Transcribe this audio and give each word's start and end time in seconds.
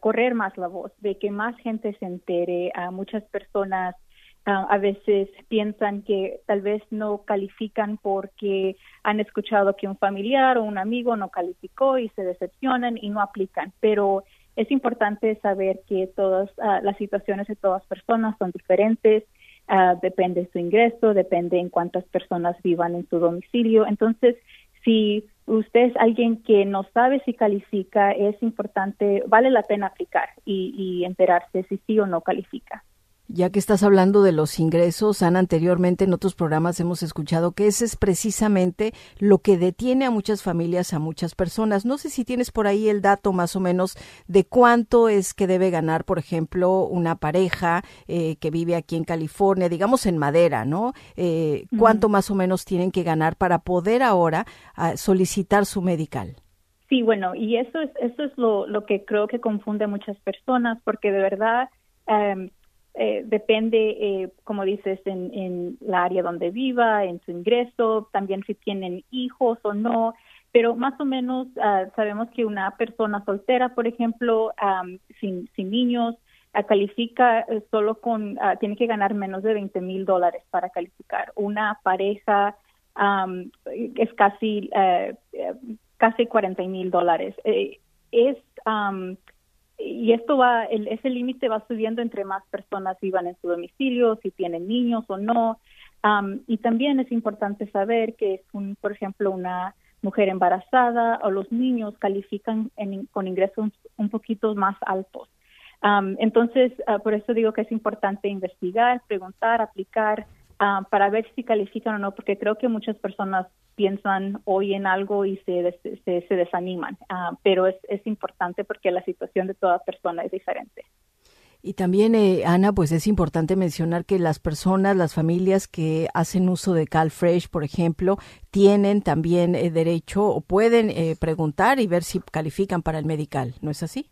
correr 0.00 0.34
más 0.34 0.56
la 0.58 0.68
voz, 0.68 0.92
de 1.00 1.16
que 1.16 1.30
más 1.30 1.56
gente 1.56 1.96
se 1.98 2.04
entere, 2.04 2.70
a 2.74 2.90
muchas 2.90 3.24
personas 3.24 3.96
Ah, 4.44 4.66
a 4.70 4.78
veces 4.78 5.28
piensan 5.46 6.02
que 6.02 6.40
tal 6.46 6.62
vez 6.62 6.82
no 6.90 7.18
califican 7.18 7.96
porque 7.96 8.76
han 9.04 9.20
escuchado 9.20 9.76
que 9.76 9.86
un 9.86 9.96
familiar 9.96 10.58
o 10.58 10.64
un 10.64 10.78
amigo 10.78 11.16
no 11.16 11.28
calificó 11.28 11.96
y 11.96 12.08
se 12.10 12.24
decepcionan 12.24 12.98
y 13.00 13.10
no 13.10 13.20
aplican. 13.20 13.72
Pero 13.78 14.24
es 14.56 14.68
importante 14.72 15.38
saber 15.42 15.80
que 15.88 16.08
todas 16.08 16.50
ah, 16.60 16.80
las 16.82 16.96
situaciones 16.96 17.46
de 17.46 17.54
todas 17.54 17.86
personas 17.86 18.36
son 18.38 18.50
diferentes, 18.50 19.22
uh, 19.68 19.98
depende 20.02 20.42
de 20.42 20.50
su 20.50 20.58
ingreso, 20.58 21.14
depende 21.14 21.60
en 21.60 21.68
cuántas 21.68 22.04
personas 22.06 22.56
vivan 22.64 22.96
en 22.96 23.08
su 23.08 23.20
domicilio. 23.20 23.86
Entonces, 23.86 24.36
si 24.84 25.24
usted 25.46 25.90
es 25.90 25.96
alguien 25.96 26.42
que 26.42 26.64
no 26.64 26.82
sabe 26.92 27.22
si 27.24 27.34
califica, 27.34 28.10
es 28.10 28.42
importante, 28.42 29.22
vale 29.28 29.50
la 29.50 29.62
pena 29.62 29.86
aplicar 29.86 30.30
y, 30.44 30.74
y 30.76 31.04
enterarse 31.04 31.62
si 31.68 31.78
sí 31.86 32.00
o 32.00 32.06
no 32.06 32.22
califica. 32.22 32.82
Ya 33.28 33.50
que 33.50 33.60
estás 33.60 33.82
hablando 33.82 34.22
de 34.22 34.32
los 34.32 34.58
ingresos, 34.58 35.22
han 35.22 35.36
anteriormente 35.36 36.04
en 36.04 36.12
otros 36.12 36.34
programas 36.34 36.80
hemos 36.80 37.02
escuchado 37.02 37.52
que 37.52 37.66
ese 37.68 37.84
es 37.84 37.96
precisamente 37.96 38.92
lo 39.18 39.38
que 39.38 39.56
detiene 39.56 40.04
a 40.04 40.10
muchas 40.10 40.42
familias, 40.42 40.92
a 40.92 40.98
muchas 40.98 41.34
personas. 41.34 41.86
No 41.86 41.98
sé 41.98 42.10
si 42.10 42.24
tienes 42.24 42.50
por 42.50 42.66
ahí 42.66 42.88
el 42.88 43.00
dato 43.00 43.32
más 43.32 43.54
o 43.54 43.60
menos 43.60 43.96
de 44.26 44.44
cuánto 44.44 45.08
es 45.08 45.34
que 45.34 45.46
debe 45.46 45.70
ganar, 45.70 46.04
por 46.04 46.18
ejemplo, 46.18 46.84
una 46.84 47.14
pareja 47.14 47.82
eh, 48.08 48.36
que 48.36 48.50
vive 48.50 48.74
aquí 48.74 48.96
en 48.96 49.04
California, 49.04 49.68
digamos 49.68 50.04
en 50.04 50.18
madera, 50.18 50.64
¿no? 50.64 50.92
Eh, 51.16 51.64
¿Cuánto 51.78 52.08
más 52.08 52.30
o 52.30 52.34
menos 52.34 52.64
tienen 52.64 52.90
que 52.90 53.04
ganar 53.04 53.36
para 53.36 53.60
poder 53.60 54.02
ahora 54.02 54.46
ah, 54.74 54.96
solicitar 54.96 55.64
su 55.64 55.80
medical? 55.80 56.36
Sí, 56.88 57.02
bueno, 57.02 57.34
y 57.34 57.56
eso 57.56 57.80
es, 57.80 57.90
eso 58.00 58.24
es 58.24 58.36
lo, 58.36 58.66
lo 58.66 58.84
que 58.84 59.06
creo 59.06 59.26
que 59.26 59.40
confunde 59.40 59.84
a 59.84 59.88
muchas 59.88 60.18
personas, 60.18 60.78
porque 60.84 61.12
de 61.12 61.18
verdad... 61.20 61.70
Em, 62.08 62.50
eh, 62.94 63.22
depende, 63.24 63.78
eh, 63.78 64.32
como 64.44 64.64
dices, 64.64 65.00
en, 65.06 65.32
en 65.32 65.78
la 65.80 66.04
área 66.04 66.22
donde 66.22 66.50
viva, 66.50 67.04
en 67.04 67.20
su 67.20 67.30
ingreso, 67.30 68.08
también 68.12 68.42
si 68.46 68.54
tienen 68.54 69.04
hijos 69.10 69.58
o 69.62 69.74
no, 69.74 70.14
pero 70.52 70.76
más 70.76 71.00
o 71.00 71.06
menos 71.06 71.46
uh, 71.56 71.90
sabemos 71.96 72.28
que 72.30 72.44
una 72.44 72.72
persona 72.76 73.24
soltera, 73.24 73.74
por 73.74 73.86
ejemplo, 73.86 74.52
um, 74.62 74.98
sin, 75.18 75.48
sin 75.56 75.70
niños, 75.70 76.16
califica 76.66 77.40
eh, 77.40 77.62
solo 77.70 77.94
con, 78.00 78.38
ah, 78.40 78.56
tiene 78.56 78.76
que 78.76 78.86
ganar 78.86 79.14
menos 79.14 79.42
de 79.42 79.54
20 79.54 79.80
mil 79.80 80.04
dólares 80.04 80.42
para 80.50 80.68
calificar. 80.68 81.32
Una 81.34 81.80
pareja 81.82 82.56
es 83.96 84.12
casi, 84.14 84.68
eh, 84.74 85.14
casi 85.96 86.26
40 86.26 86.62
mil 86.64 86.90
dólares. 86.90 87.34
Eh, 87.44 87.80
es, 88.10 88.36
y 89.84 90.12
esto 90.12 90.36
va, 90.36 90.64
el, 90.64 90.88
ese 90.88 91.10
límite 91.10 91.48
va 91.48 91.64
subiendo 91.66 92.02
entre 92.02 92.24
más 92.24 92.44
personas 92.50 92.98
vivan 93.00 93.26
en 93.26 93.36
su 93.40 93.48
domicilio, 93.48 94.18
si 94.22 94.30
tienen 94.30 94.68
niños 94.68 95.04
o 95.08 95.18
no. 95.18 95.58
y 96.46 96.56
también 96.58 97.00
es 97.00 97.10
importante 97.12 97.70
saber 97.70 98.14
que 98.14 98.34
es 98.34 98.42
un, 98.52 98.76
por 98.80 98.92
ejemplo, 98.92 99.30
una 99.30 99.74
mujer 100.02 100.28
embarazada 100.28 101.20
o 101.22 101.30
los 101.30 101.50
niños 101.52 101.96
califican 101.98 102.70
con 103.12 103.28
ingresos 103.28 103.70
un 103.96 104.08
poquito 104.08 104.54
más 104.54 104.76
altos 104.80 105.28
entonces, 106.18 106.72
ah, 106.86 106.98
por 106.98 107.14
eso 107.14 107.34
digo 107.34 107.52
que 107.52 107.62
es 107.62 107.72
importante 107.72 108.28
investigar, 108.28 109.02
preguntar, 109.08 109.60
aplicar 109.60 110.26
para 110.90 111.10
ver 111.10 111.26
si 111.34 111.42
califican 111.42 111.96
o 111.96 111.98
no, 111.98 112.14
porque 112.14 112.38
creo 112.38 112.56
que 112.56 112.68
muchas 112.68 112.96
personas 112.96 113.46
piensan 113.74 114.40
hoy 114.44 114.74
en 114.74 114.86
algo 114.86 115.24
y 115.24 115.38
se, 115.38 115.78
se, 116.04 116.36
desaniman, 116.36 116.96
ah, 117.08 117.32
pero 117.42 117.66
es, 117.66 117.76
es 117.88 118.06
importante 118.06 118.64
porque 118.64 118.90
la 118.90 119.02
situación 119.04 119.46
de 119.48 119.54
toda 119.54 119.80
persona 119.80 120.22
es 120.22 120.30
diferente. 120.30 120.84
Y 121.64 121.74
también, 121.74 122.16
eh, 122.16 122.42
Ana, 122.44 122.72
pues 122.72 122.90
es 122.90 123.06
importante 123.06 123.54
mencionar 123.54 124.04
que 124.04 124.18
las 124.18 124.40
personas, 124.40 124.96
las 124.96 125.14
familias 125.14 125.68
que 125.68 126.08
hacen 126.12 126.48
uso 126.48 126.74
de 126.74 126.88
CalFresh, 126.88 127.48
por 127.48 127.62
ejemplo, 127.62 128.16
tienen 128.50 129.00
también 129.00 129.54
eh, 129.54 129.70
derecho 129.70 130.26
o 130.26 130.40
pueden 130.40 130.90
eh, 130.90 131.14
preguntar 131.20 131.78
y 131.78 131.86
ver 131.86 132.02
si 132.02 132.18
califican 132.18 132.82
para 132.82 132.98
el 132.98 133.04
medical, 133.04 133.54
¿no 133.62 133.70
es 133.70 133.84
así? 133.84 134.06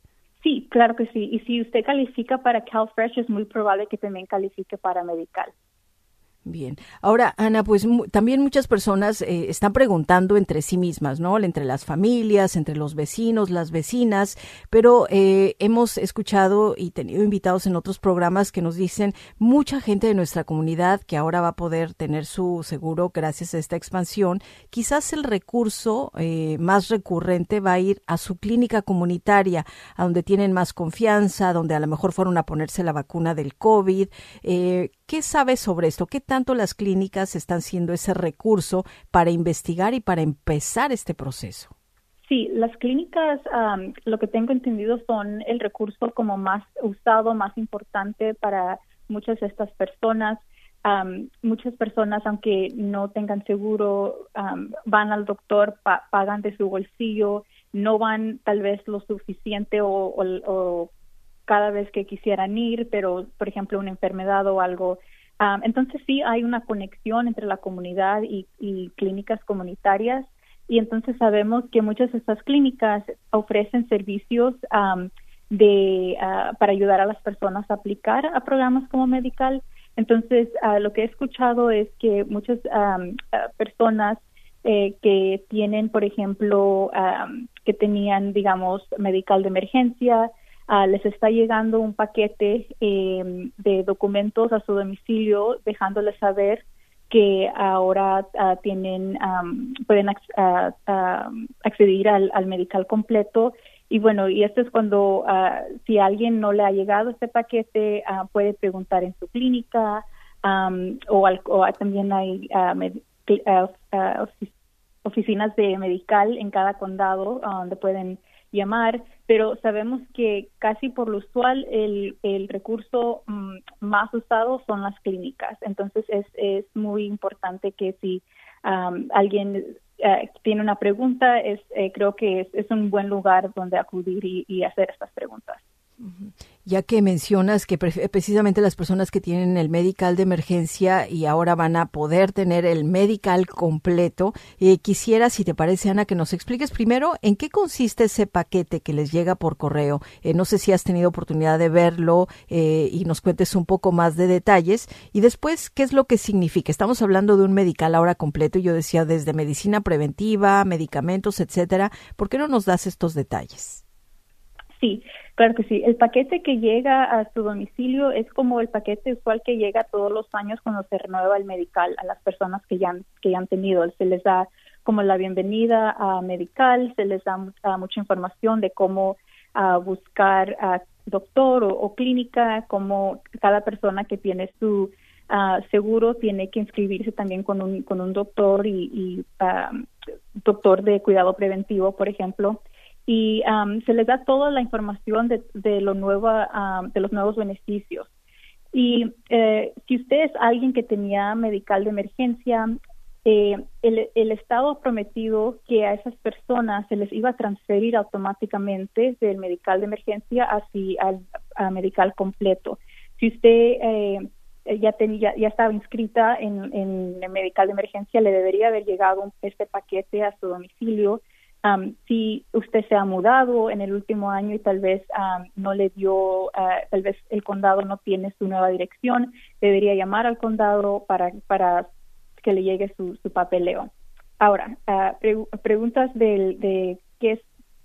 Sí, 0.44 0.69
claro 0.70 0.94
que 0.94 1.06
sí. 1.06 1.29
Y 1.32 1.41
si 1.41 1.61
usted 1.61 1.85
califica 1.85 2.38
para 2.38 2.64
CalFresh, 2.64 3.19
es 3.19 3.29
muy 3.29 3.44
probable 3.44 3.88
que 3.88 3.99
también 3.99 4.26
califique 4.26 4.79
para 4.79 5.02
Medical. 5.02 5.50
Bien. 6.44 6.76
Ahora, 7.02 7.34
Ana, 7.37 7.62
pues 7.62 7.87
también 8.10 8.40
muchas 8.40 8.66
personas 8.66 9.20
eh, 9.20 9.50
están 9.50 9.75
preguntando 9.75 10.38
entre 10.38 10.62
sí 10.62 10.78
mismas, 10.78 11.20
¿no? 11.20 11.38
Entre 11.38 11.66
las 11.66 11.84
familias, 11.84 12.56
entre 12.56 12.76
los 12.76 12.94
vecinos, 12.94 13.50
las 13.50 13.70
vecinas, 13.70 14.38
pero 14.70 15.06
eh, 15.10 15.54
hemos 15.58 15.98
escuchado 15.98 16.76
y 16.78 16.92
tenido 16.92 17.22
invitados 17.22 17.66
en 17.66 17.76
otros 17.76 17.98
programas 17.98 18.52
que 18.52 18.62
nos 18.62 18.76
dicen 18.76 19.12
mucha 19.38 19.82
gente 19.82 20.06
de 20.06 20.14
nuestra 20.14 20.44
comunidad 20.44 21.02
que 21.02 21.19
ahora 21.19 21.42
va 21.42 21.48
a 21.48 21.56
poder 21.56 21.92
tener 21.92 22.25
su 22.25 22.62
seguro 22.64 23.10
gracias 23.12 23.52
a 23.52 23.58
esta 23.58 23.76
expansión. 23.76 24.40
Quizás 24.70 25.12
el 25.12 25.25
recurso 25.25 26.10
eh, 26.16 26.56
más 26.58 26.88
recurrente 26.88 27.60
va 27.60 27.75
a 27.75 27.81
ir 27.81 28.02
a 28.06 28.16
su 28.16 28.37
clínica 28.37 28.81
comunitaria, 28.81 29.66
a 29.94 30.04
donde 30.04 30.22
tienen 30.22 30.54
más 30.54 30.72
confianza, 30.72 31.52
donde 31.52 31.75
a 31.75 31.81
lo 31.81 31.87
mejor 31.87 32.12
fueron 32.12 32.38
a 32.38 32.46
ponerse 32.46 32.82
la 32.82 32.92
vacuna 32.92 33.34
del 33.34 33.56
COVID. 33.56 34.08
¿Qué 35.11 35.23
sabes 35.23 35.59
sobre 35.59 35.89
esto? 35.89 36.07
¿Qué 36.07 36.21
tanto 36.21 36.55
las 36.55 36.73
clínicas 36.73 37.35
están 37.35 37.62
siendo 37.62 37.93
ese 37.93 38.15
recurso 38.15 38.85
para 39.11 39.31
investigar 39.31 39.93
y 39.93 39.99
para 39.99 40.23
empezar 40.23 40.93
este 40.93 41.15
proceso? 41.15 41.69
Sí, 42.29 42.49
las 42.53 42.71
clínicas, 42.77 43.41
lo 44.05 44.19
que 44.21 44.29
tengo 44.29 44.53
entendido, 44.53 45.01
son 45.09 45.43
el 45.49 45.59
recurso 45.59 46.12
como 46.12 46.37
más 46.37 46.62
usado, 46.81 47.35
más 47.35 47.59
importante 47.59 48.35
para 48.35 48.79
muchas 49.09 49.41
de 49.41 49.49
estas 49.49 49.73
personas. 49.73 50.39
muchas 51.43 51.75
personas, 51.75 52.25
aunque 52.25 52.69
no 52.77 53.11
tengan 53.11 53.45
seguro, 53.47 54.29
van 54.85 55.11
al 55.11 55.25
doctor, 55.25 55.81
pagan 56.12 56.41
de 56.41 56.57
su 56.57 56.71
bolsillo, 56.71 57.45
no 57.73 57.99
van 57.99 58.39
tal 58.45 58.62
vez 58.62 58.81
lo 58.87 59.01
suficiente 59.01 59.81
o 59.83 60.89
cada 61.50 61.73
vez 61.73 61.91
que 61.91 62.06
quisieran 62.06 62.56
ir, 62.56 62.88
pero 62.93 63.26
por 63.37 63.49
ejemplo 63.49 63.81
una 63.81 63.91
enfermedad 63.91 64.47
o 64.47 64.61
algo. 64.61 65.00
entonces 65.64 66.00
sí 66.06 66.23
hay 66.23 66.44
una 66.44 66.61
conexión 66.61 67.26
entre 67.26 67.44
la 67.44 67.56
comunidad 67.56 68.23
y, 68.23 68.47
clínicas 68.94 69.41
comunitarias 69.44 70.25
y 70.69 70.79
entonces 70.79 71.17
sabemos 71.19 71.64
que 71.73 71.82
muchas 71.82 72.12
de 72.12 72.19
estas 72.19 72.41
clínicas 72.44 73.02
ofrecen 73.31 73.88
servicios 73.88 74.55
de 75.62 76.17
ah, 76.20 76.52
para 76.61 76.70
ayudar 76.70 77.00
a 77.00 77.11
las 77.12 77.20
personas 77.29 77.69
a 77.69 77.75
aplicar 77.75 78.26
a 78.26 78.41
programas 78.49 78.88
como 78.88 79.08
medical. 79.08 79.61
Entonces 79.97 80.49
ah, 80.62 80.79
lo 80.79 80.93
que 80.93 81.02
he 81.02 81.06
escuchado 81.06 81.73
es 81.73 81.88
que 81.99 82.25
muchas 82.26 82.61
ah, 82.70 82.99
personas 83.56 84.19
eh, 84.62 84.94
que 85.02 85.43
tienen, 85.49 85.88
por 85.88 86.05
ejemplo, 86.05 86.93
que 87.64 87.75
tenían, 87.75 88.32
digamos, 88.32 88.87
medical 88.99 89.43
de 89.43 89.49
emergencia, 89.49 90.31
Ah, 90.72 90.87
les 90.87 91.05
está 91.05 91.31
llegando 91.31 91.81
un 91.81 91.94
paquete 91.94 92.69
em, 92.78 93.50
de 93.58 93.82
documentos 93.82 94.52
a 94.52 94.61
su 94.61 94.72
domicilio 94.72 95.58
dejándoles 95.64 96.17
saber 96.19 96.64
que 97.08 97.50
ahora 97.56 98.28
ah, 98.38 98.55
tienen 98.62 99.19
pueden 99.88 100.11
acceder 101.64 102.08
al, 102.08 102.31
al, 102.32 102.46
medical 102.46 102.87
completo. 102.87 103.52
Y 103.88 103.99
bueno 103.99 104.28
y 104.28 104.44
esto 104.44 104.61
es 104.61 104.70
cuando 104.70 105.25
si 105.87 105.99
alguien 105.99 106.38
no 106.38 106.52
le 106.52 106.62
ha 106.62 106.70
llegado 106.70 107.11
este 107.11 107.26
paquete 107.26 108.05
puede 108.31 108.55
preguntar 108.55 109.02
en 109.02 109.16
su 109.19 109.26
clínica 109.26 110.05
o, 110.44 111.28
o, 111.46 111.73
también 111.73 112.12
hay 112.12 112.49
oficinas 115.02 115.56
de 115.56 115.78
medical 115.78 116.38
en 116.38 116.52
cada 116.52 116.75
condado 116.75 117.40
donde 117.43 117.75
pueden 117.75 118.20
llamar, 118.52 119.02
pero 119.26 119.56
sabemos 119.56 120.02
que 120.14 120.49
casi 120.58 120.88
por 120.88 121.08
lo 121.08 121.19
usual 121.19 121.67
el, 121.70 122.17
el 122.23 122.49
recurso 122.49 123.23
mm, 123.26 123.58
más 123.81 124.12
usado 124.12 124.62
son 124.67 124.82
las 124.82 124.99
clínicas. 125.00 125.58
Entonces 125.62 126.05
es, 126.08 126.26
es 126.35 126.64
muy 126.75 127.05
importante 127.05 127.73
que 127.73 127.94
si 128.00 128.23
alguien 128.62 129.64
eh, 129.99 130.31
tiene 130.43 130.61
una 130.61 130.75
pregunta, 130.76 131.41
es, 131.41 131.61
eh, 131.75 131.93
creo 131.93 132.14
que 132.14 132.41
es, 132.41 132.49
es, 132.55 132.70
un 132.70 132.91
buen 132.91 133.08
lugar 133.08 133.52
donde 133.55 133.79
acudir 133.79 134.23
y 134.23 134.64
hacer 134.64 134.91
estas 134.91 135.11
preguntas 135.12 135.56
ya 136.65 136.83
que 136.83 137.03
mencionas 137.03 137.67
que 137.67 137.79
precisamente 137.79 138.61
las 138.61 138.77
personas 138.77 139.11
que 139.11 139.21
tienen 139.21 139.57
el 139.57 139.69
medical 139.69 140.17
de 140.17 140.23
emergencia 140.23 141.09
y 141.09 141.27
ahora 141.27 141.55
van 141.55 141.77
a 141.77 141.87
poder 141.87 142.33
tener 142.33 142.65
el 142.65 142.85
medical 142.85 143.47
completo, 143.47 144.33
eh, 144.59 144.79
quisiera, 144.79 145.31
si 145.31 145.45
te 145.45 145.55
parece, 145.55 145.91
Ana, 145.91 146.05
que 146.05 146.15
nos 146.15 146.33
expliques 146.33 146.71
primero 146.71 147.14
en 147.23 147.37
qué 147.37 147.50
consiste 147.50 148.05
ese 148.05 148.26
paquete 148.26 148.81
que 148.81 148.93
les 148.93 149.12
llega 149.12 149.35
por 149.35 149.57
correo. 149.57 150.00
Eh, 150.23 150.35
no 150.35 150.45
sé 150.45 150.59
si 150.59 150.73
has 150.73 150.85
tenido 150.85 151.09
oportunidad 151.09 151.59
de 151.59 151.69
verlo 151.69 152.29
eh, 152.49 152.88
y 152.93 153.05
nos 153.05 153.21
cuentes 153.21 153.55
un 153.55 153.67
poco 153.67 153.93
más 153.93 154.17
de 154.17 154.26
detalles. 154.26 154.88
Y 155.12 155.21
después, 155.21 155.71
¿qué 155.71 155.83
es 155.83 155.93
lo 155.93 156.05
que 156.05 156.19
significa? 156.19 156.71
Estamos 156.71 157.02
hablando 157.02 157.37
de 157.37 157.45
un 157.45 157.52
medical 157.52 157.95
ahora 157.95 158.14
completo, 158.14 158.59
yo 158.59 158.75
decía 158.75 159.05
desde 159.05 159.33
medicina 159.33 159.81
preventiva, 159.81 160.64
medicamentos, 160.64 161.40
etcétera. 161.40 161.90
¿Por 162.17 162.29
qué 162.29 162.38
no 162.38 162.49
nos 162.49 162.64
das 162.64 162.87
estos 162.87 163.14
detalles? 163.14 163.85
Sí, 164.80 165.02
claro 165.34 165.54
que 165.54 165.64
sí. 165.64 165.82
El 165.84 165.96
paquete 165.96 166.42
que 166.42 166.56
llega 166.56 167.04
a 167.04 167.30
su 167.34 167.42
domicilio 167.42 168.10
es 168.12 168.32
como 168.32 168.60
el 168.60 168.68
paquete 168.68 169.12
usual 169.12 169.42
que 169.44 169.58
llega 169.58 169.84
todos 169.84 170.10
los 170.10 170.26
años 170.32 170.58
cuando 170.62 170.82
se 170.84 170.96
renueva 170.96 171.37
el 171.37 171.44
medical 171.44 171.94
a 171.99 172.06
las 172.06 172.18
personas 172.22 172.64
que 172.66 172.78
ya 172.78 172.90
han, 172.90 173.04
que 173.20 173.30
ya 173.30 173.38
han 173.38 173.46
tenido. 173.46 173.88
Se 173.99 174.06
les 174.06 174.22
da 174.22 174.49
como 174.82 175.02
la 175.02 175.18
bienvenida 175.18 175.90
a 175.90 176.22
medical, 176.22 176.94
se 176.96 177.04
les 177.04 177.22
da 177.25 177.37
mucha 177.37 178.00
información 178.00 178.62
de 178.62 178.70
cómo 178.70 179.18
buscar 179.84 180.56
a 180.60 180.80
doctor 181.04 181.64
o, 181.64 181.94
clínica, 181.94 182.64
como 182.68 183.20
cada 183.40 183.60
persona 183.62 184.04
que 184.04 184.16
tiene 184.16 184.50
su 184.58 184.90
seguro 185.70 186.14
tiene 186.14 186.49
que 186.49 186.60
inscribirse 186.60 187.12
también 187.12 187.42
con 187.42 187.62
un, 187.62 187.82
con 187.82 188.00
un 188.00 188.12
doctor 188.12 188.66
y, 188.66 188.90
y 188.92 189.25
doctor 190.44 190.82
de 190.82 191.02
cuidado 191.02 191.34
preventivo, 191.34 191.92
por 191.96 192.08
ejemplo 192.08 192.62
y 193.12 193.43
se 193.87 193.93
les 193.93 194.07
da 194.07 194.25
toda 194.25 194.52
la 194.52 194.61
información 194.61 195.26
de, 195.26 195.43
de 195.52 195.81
lo 195.81 195.95
nuevo, 195.95 196.29
de 196.95 197.00
los 197.00 197.11
nuevos 197.11 197.35
beneficios. 197.35 198.07
Y 198.73 199.12
eh, 199.31 199.73
si 199.88 199.97
usted 199.97 200.26
es 200.26 200.33
alguien 200.38 200.73
que 200.73 200.85
tenía 200.85 201.35
medical 201.35 201.83
de 201.83 201.90
emergencia, 201.90 202.69
eh, 203.25 203.57
el, 203.83 204.31
Estado 204.31 204.71
ha 204.71 204.81
prometido 204.81 205.59
que 205.67 205.85
a 205.87 205.95
esas 205.95 206.14
personas 206.19 206.87
se 206.87 206.95
les 206.95 207.12
iba 207.12 207.31
a 207.31 207.37
transferir 207.37 207.97
automáticamente 207.97 209.17
del 209.21 209.38
medical 209.38 209.81
de 209.81 209.87
emergencia 209.87 210.45
hacia 210.45 211.02
al 211.57 211.73
medical 211.73 212.14
completo. 212.14 212.79
Si 213.19 213.26
usted 213.26 213.76
eh, 213.83 214.29
ya, 214.79 214.93
tenía, 214.93 215.35
ya 215.37 215.49
estaba 215.49 215.73
inscrita 215.73 216.37
en, 216.37 216.73
en 216.73 217.19
el 217.21 217.31
medical 217.31 217.67
de 217.67 217.73
emergencia, 217.73 218.21
le 218.21 218.31
debería 218.31 218.69
haber 218.69 218.85
llegado 218.85 219.33
este 219.43 219.67
paquete 219.67 220.23
a 220.23 220.38
su 220.38 220.47
domicilio 220.47 221.21
si 222.07 222.47
usted 222.52 222.85
se 222.88 222.95
ha 222.95 223.05
mudado 223.05 223.71
en 223.71 223.81
el 223.81 223.93
último 223.93 224.31
año 224.31 224.55
y 224.55 224.59
tal 224.59 224.81
vez 224.81 225.02
no 225.57 225.75
le 225.75 225.90
dio, 225.90 226.50
ah, 226.57 226.79
tal 226.90 227.02
vez 227.02 227.17
el 227.29 227.45
condado 227.45 227.83
no 227.83 227.99
tiene 227.99 228.33
su 228.38 228.49
nueva 228.49 228.69
dirección, 228.69 229.33
debería 229.61 229.95
llamar 229.95 230.26
al 230.26 230.38
condado 230.38 231.05
para, 231.07 231.31
para 231.47 231.88
que 232.43 232.52
le 232.52 232.62
llegue 232.62 232.93
su, 232.97 233.17
su 233.17 233.31
papeleo. 233.31 233.90
Ahora, 234.38 234.79
uh, 234.88 235.59
preguntas 235.62 236.11
de, 236.14 236.57
de 236.59 236.99
qué, 237.21 237.33
es, 237.33 237.40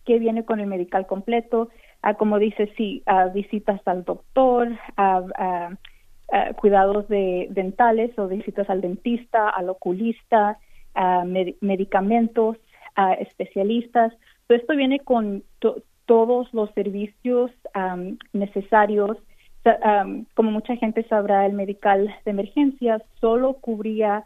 qué 0.05 0.19
viene 0.19 0.45
con 0.45 0.61
el 0.61 0.67
medical 0.67 1.05
completo. 1.05 1.69
como 2.17 2.39
dice, 2.39 2.71
sí, 2.77 3.03
visitas 3.33 3.81
al 3.85 4.05
doctor, 4.05 4.69
a, 4.95 5.77
cuidados 6.55 7.07
de 7.09 7.47
dentales 7.51 8.17
o 8.17 8.27
visitas 8.27 8.69
al 8.69 8.81
dentista, 8.81 9.49
al 9.49 9.69
oculista, 9.69 10.57
medicamentos, 11.59 12.57
especialistas. 13.19 14.13
Todo 14.47 14.57
esto 14.57 14.75
viene 14.75 14.99
con 14.99 15.43
todos 16.05 16.53
los 16.53 16.71
servicios 16.71 17.51
necesarios. 18.33 19.17
como 20.33 20.51
mucha 20.51 20.75
gente 20.75 21.03
sabrá, 21.07 21.45
el 21.45 21.53
medical 21.53 22.13
de 22.23 22.31
emergencia 22.31 23.01
solo 23.19 23.53
cubría 23.53 24.23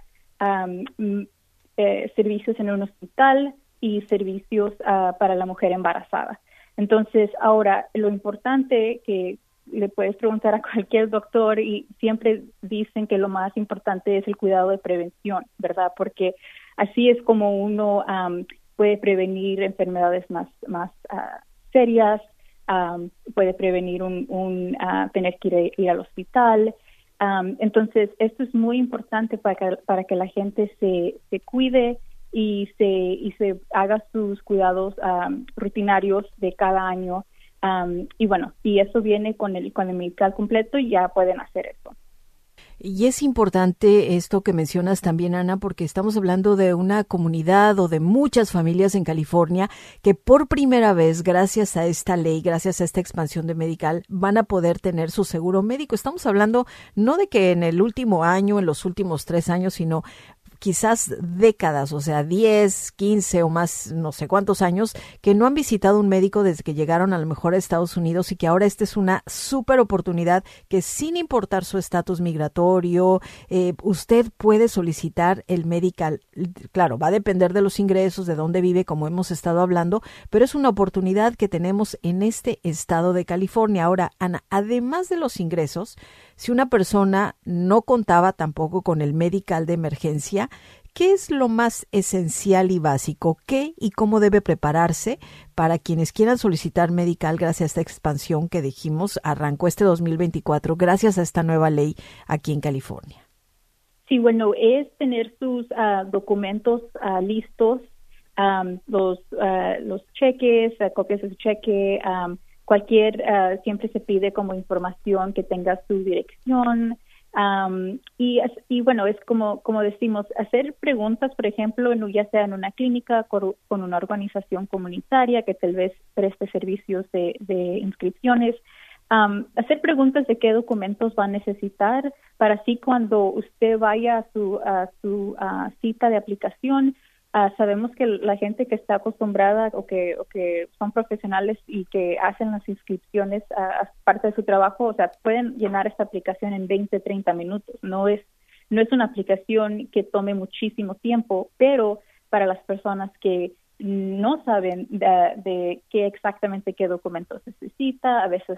eh, 1.82 2.12
servicios 2.16 2.60
en 2.60 2.72
un 2.72 2.82
hospital 2.82 3.54
y 3.80 4.02
servicios 4.02 4.74
ah, 4.86 5.16
para 5.18 5.36
la 5.36 5.46
mujer 5.46 5.72
embarazada. 5.72 6.40
Entonces, 6.76 7.30
ahora, 7.40 7.88
lo 7.94 8.10
importante 8.10 9.02
que 9.06 9.38
le 9.72 9.88
puedes 9.88 10.16
preguntar 10.18 10.56
a 10.56 10.62
cualquier 10.62 11.10
doctor 11.10 11.60
y 11.60 11.88
siempre 12.00 12.44
dicen 12.62 13.08
que 13.08 13.18
lo 13.18 13.30
más 13.30 13.56
importante 13.56 14.18
es 14.18 14.28
el 14.28 14.36
cuidado 14.36 14.70
de 14.70 14.78
prevención, 14.78 15.46
¿verdad? 15.58 15.94
Porque 15.96 16.36
así 16.78 17.10
es 17.10 17.22
como 17.22 17.62
uno 17.62 18.04
puede 18.80 18.96
prevenir 18.96 19.62
enfermedades 19.62 20.24
más, 20.30 20.48
más 20.66 20.90
ah, 21.10 21.42
serias, 21.74 22.22
puede 23.36 23.54
prevenir 23.54 24.02
un, 24.02 24.26
un 24.30 24.78
ah, 24.80 25.10
tener 25.12 25.38
que 25.38 25.74
ir, 25.76 25.90
al 25.90 26.00
hospital. 26.00 26.74
entonces, 27.60 28.10
esto 28.20 28.44
es 28.44 28.56
muy 28.56 28.78
importante 28.78 29.38
para 29.38 29.56
que, 29.56 29.78
para 29.86 30.06
que 30.06 30.16
la 30.16 30.28
gente 30.28 30.72
se, 30.80 31.16
se 31.30 31.42
cuide 31.42 31.98
y 32.32 32.70
se, 32.78 32.86
y 32.86 33.34
se 33.38 33.60
haga 33.74 34.02
sus 34.14 34.42
cuidados 34.44 34.96
rutinarios 35.58 36.26
de 36.38 36.54
cada 36.54 36.88
año. 36.88 37.26
y 38.18 38.28
bueno, 38.28 38.54
y 38.64 38.80
eso 38.80 39.02
viene 39.02 39.36
con 39.36 39.58
el, 39.58 39.74
con 39.74 39.90
el 39.90 39.98
medical 39.98 40.34
completo 40.36 40.80
ya 40.80 41.10
pueden 41.10 41.42
hacer 41.42 41.66
eso. 41.66 41.94
Y 42.82 43.08
es 43.08 43.22
importante 43.24 44.16
esto 44.16 44.42
que 44.42 44.54
mencionas 44.54 45.02
también, 45.02 45.36
Ana, 45.36 45.58
porque 45.58 45.84
estamos 45.84 46.16
hablando 46.16 46.56
de 46.56 46.74
una 46.74 47.04
comunidad 47.04 47.78
o 47.78 47.90
de 47.90 48.00
muchas 48.00 48.52
familias 48.52 48.96
en 48.96 49.04
California 49.04 49.70
que 50.02 50.16
por 50.16 50.48
primera 50.48 50.94
vez, 50.94 51.22
gracias 51.22 51.76
a 51.76 51.86
esta 51.86 52.16
ley, 52.16 52.40
gracias 52.40 52.80
a 52.80 52.86
esta 52.86 53.02
expansión 53.02 53.48
de 53.48 53.56
medical, 53.56 54.06
van 54.08 54.38
a 54.38 54.44
poder 54.44 54.80
tener 54.80 55.12
su 55.12 55.26
seguro 55.26 55.62
médico. 55.62 55.94
Estamos 55.94 56.26
hablando 56.26 56.68
no 56.96 57.18
de 57.18 57.28
que 57.28 57.52
en 57.52 57.64
el 57.64 57.82
último 57.82 58.24
año, 58.24 58.60
en 58.60 58.66
los 58.66 58.86
últimos 58.86 59.26
tres 59.26 59.50
años, 59.50 59.74
sino 59.74 60.04
quizás 60.60 61.16
décadas, 61.22 61.94
o 61.94 62.02
sea, 62.02 62.24
10, 62.24 62.92
15 62.92 63.44
o 63.44 63.50
más, 63.50 63.92
no 63.92 64.12
sé 64.12 64.28
cuántos 64.28 64.62
años, 64.62 64.94
que 65.22 65.34
no 65.34 65.46
han 65.46 65.54
visitado 65.54 66.00
un 66.00 66.10
médico 66.10 66.44
desde 66.44 66.64
que 66.64 66.74
llegaron 66.74 67.14
a 67.14 67.18
lo 67.18 67.26
mejor 67.26 67.54
a 67.54 67.58
Estados 67.58 67.98
Unidos 67.98 68.32
y 68.32 68.36
que 68.36 68.48
ahora 68.48 68.66
esta 68.66 68.84
es 68.84 68.98
una 68.98 69.24
súper 69.26 69.80
oportunidad 69.80 70.44
que 70.68 70.82
sin 70.82 71.18
importar 71.18 71.66
su 71.66 71.78
estatus 71.78 72.22
migratorio, 72.22 73.22
eh, 73.50 73.74
usted 73.84 74.28
puede 74.38 74.68
solicitar 74.68 75.44
el 75.48 75.66
medical. 75.66 76.22
Claro, 76.72 76.98
va 76.98 77.08
a 77.08 77.12
depender 77.12 77.54
de 77.54 77.62
los 77.62 77.80
ingresos, 77.80 78.26
de 78.26 78.36
dónde 78.36 78.62
vive, 78.62 78.86
como 78.86 79.08
hemos 79.08 79.32
estado 79.32 79.62
hablando, 79.62 80.02
pero 80.30 80.46
es 80.46 80.56
una 80.56 80.70
oportunidad 80.70 81.36
que 81.36 81.48
tenemos 81.48 81.98
en 82.02 82.22
este 82.22 82.60
estado 82.64 83.14
de 83.14 83.26
California. 83.26 83.86
Ahora, 83.86 84.12
Ana, 84.20 84.44
además 84.50 85.10
de 85.10 85.18
los 85.18 85.40
ingresos, 85.40 85.98
si 86.40 86.54
una 86.54 86.70
persona 86.70 87.36
no 87.44 87.82
contaba 87.82 88.32
tampoco 88.32 88.82
con 88.82 89.02
el 89.02 89.14
medical 89.14 89.66
de 89.66 89.74
emergencia, 89.74 90.48
¿qué 90.94 91.12
es 91.12 91.32
lo 91.32 91.50
más 91.50 91.86
esencial 91.92 92.72
y 92.72 92.80
básico? 92.80 93.36
¿Qué 93.46 93.74
y 93.76 93.92
cómo 93.92 94.22
debe 94.22 94.40
prepararse 94.40 95.20
para 95.54 95.80
quienes 95.80 96.14
quieran 96.14 96.38
solicitar 96.38 96.92
medical 96.92 97.36
gracias 97.36 97.62
a 97.62 97.66
esta 97.66 97.82
expansión 97.82 98.48
que 98.48 98.62
dijimos 98.62 99.20
arrancó 99.22 99.68
este 99.68 99.84
2024 99.84 100.78
gracias 100.78 101.18
a 101.18 101.24
esta 101.24 101.44
nueva 101.44 101.70
ley 101.70 101.96
aquí 102.26 102.54
en 102.54 102.62
California? 102.62 103.18
Sí, 104.08 104.18
bueno, 104.18 104.54
es 104.58 104.88
tener 104.98 105.36
sus 105.40 105.68
ah, 105.76 106.06
documentos 106.10 106.84
ah, 107.02 107.20
listos, 107.20 107.82
los, 108.88 109.20
ah, 109.42 109.76
los 109.82 110.02
cheques, 110.14 110.72
copias 110.96 111.22
de 111.22 111.36
cheque, 111.36 112.00
cualquier, 112.70 113.20
uh, 113.22 113.60
siempre 113.64 113.88
se 113.90 114.00
pide 114.00 114.32
como 114.32 114.54
información 114.54 115.34
que 115.34 115.42
tenga 115.42 115.82
su 115.88 116.04
dirección. 116.04 117.00
Um, 117.34 117.98
y, 118.20 118.82
bueno, 118.82 119.08
es 119.08 119.18
como, 119.26 119.62
como 119.62 119.82
decimos, 119.82 120.28
hacer 120.38 120.76
preguntas, 120.80 121.34
por 121.34 121.48
ejemplo, 121.48 121.92
en, 121.92 122.08
ya 122.14 122.26
sea 122.26 122.44
en 122.44 122.54
una 122.54 122.72
clínica 122.72 123.24
con, 123.24 123.56
una 123.70 123.98
organización 123.98 124.68
comunitaria 124.68 125.42
que 125.42 125.56
tal 125.56 125.74
vez 125.74 125.94
preste 126.14 126.48
servicios 126.52 127.08
de, 127.12 127.80
inscripciones, 127.82 128.56
um, 129.10 129.46
hacer 129.56 129.82
preguntas 129.82 130.28
de 130.28 130.38
qué 130.38 130.54
documentos 130.54 131.16
va 131.18 131.24
a 131.24 131.36
necesitar 131.40 132.14
para 132.38 132.54
así 132.54 132.78
cuando 132.78 133.26
usted 133.32 133.80
vaya 133.80 134.20
a 134.20 134.26
su, 134.32 134.60
a 134.64 134.90
su 135.02 135.36
uh, 135.42 135.72
cita 135.82 136.12
de 136.12 136.18
aplicación, 136.18 136.96
Ah, 137.32 137.54
sabemos 137.58 137.92
que 137.92 138.08
la 138.08 138.38
gente 138.38 138.66
que 138.66 138.74
está 138.74 138.96
acostumbrada 138.96 139.70
o 139.74 139.86
que, 139.86 140.18
o 140.18 140.26
que 140.26 140.68
son 140.80 140.92
profesionales 140.92 141.60
y 141.68 141.86
que 141.86 142.18
hacen 142.20 142.52
las 142.52 142.68
inscripciones 142.68 143.44
a, 143.56 143.92
parte 144.04 144.30
de 144.30 144.34
su 144.34 144.42
trabajo, 144.42 144.86
o 144.86 144.94
sea, 144.94 145.12
pueden 145.22 145.56
llenar 145.58 145.86
esta 145.86 146.04
aplicación 146.04 146.54
en 146.54 146.68
20, 146.68 147.00
30 147.00 147.34
minutos. 147.34 147.76
No 147.84 148.08
es, 148.08 148.22
no 148.72 148.82
es 148.82 148.92
una 148.92 149.06
aplicación 149.06 149.88
que 149.92 150.02
tome 150.02 150.34
muchísimo 150.34 150.96
tiempo, 150.96 151.52
pero 151.58 152.00
para 152.30 152.48
las 152.48 152.60
personas 152.64 153.12
que 153.20 153.52
no 153.78 154.44
saben 154.44 154.88
de, 154.90 155.34
de 155.38 155.82
qué 155.92 156.08
exactamente 156.08 156.74
qué 156.74 156.88
documentos 156.88 157.44
necesita, 157.46 158.24
a 158.24 158.28
veces 158.28 158.58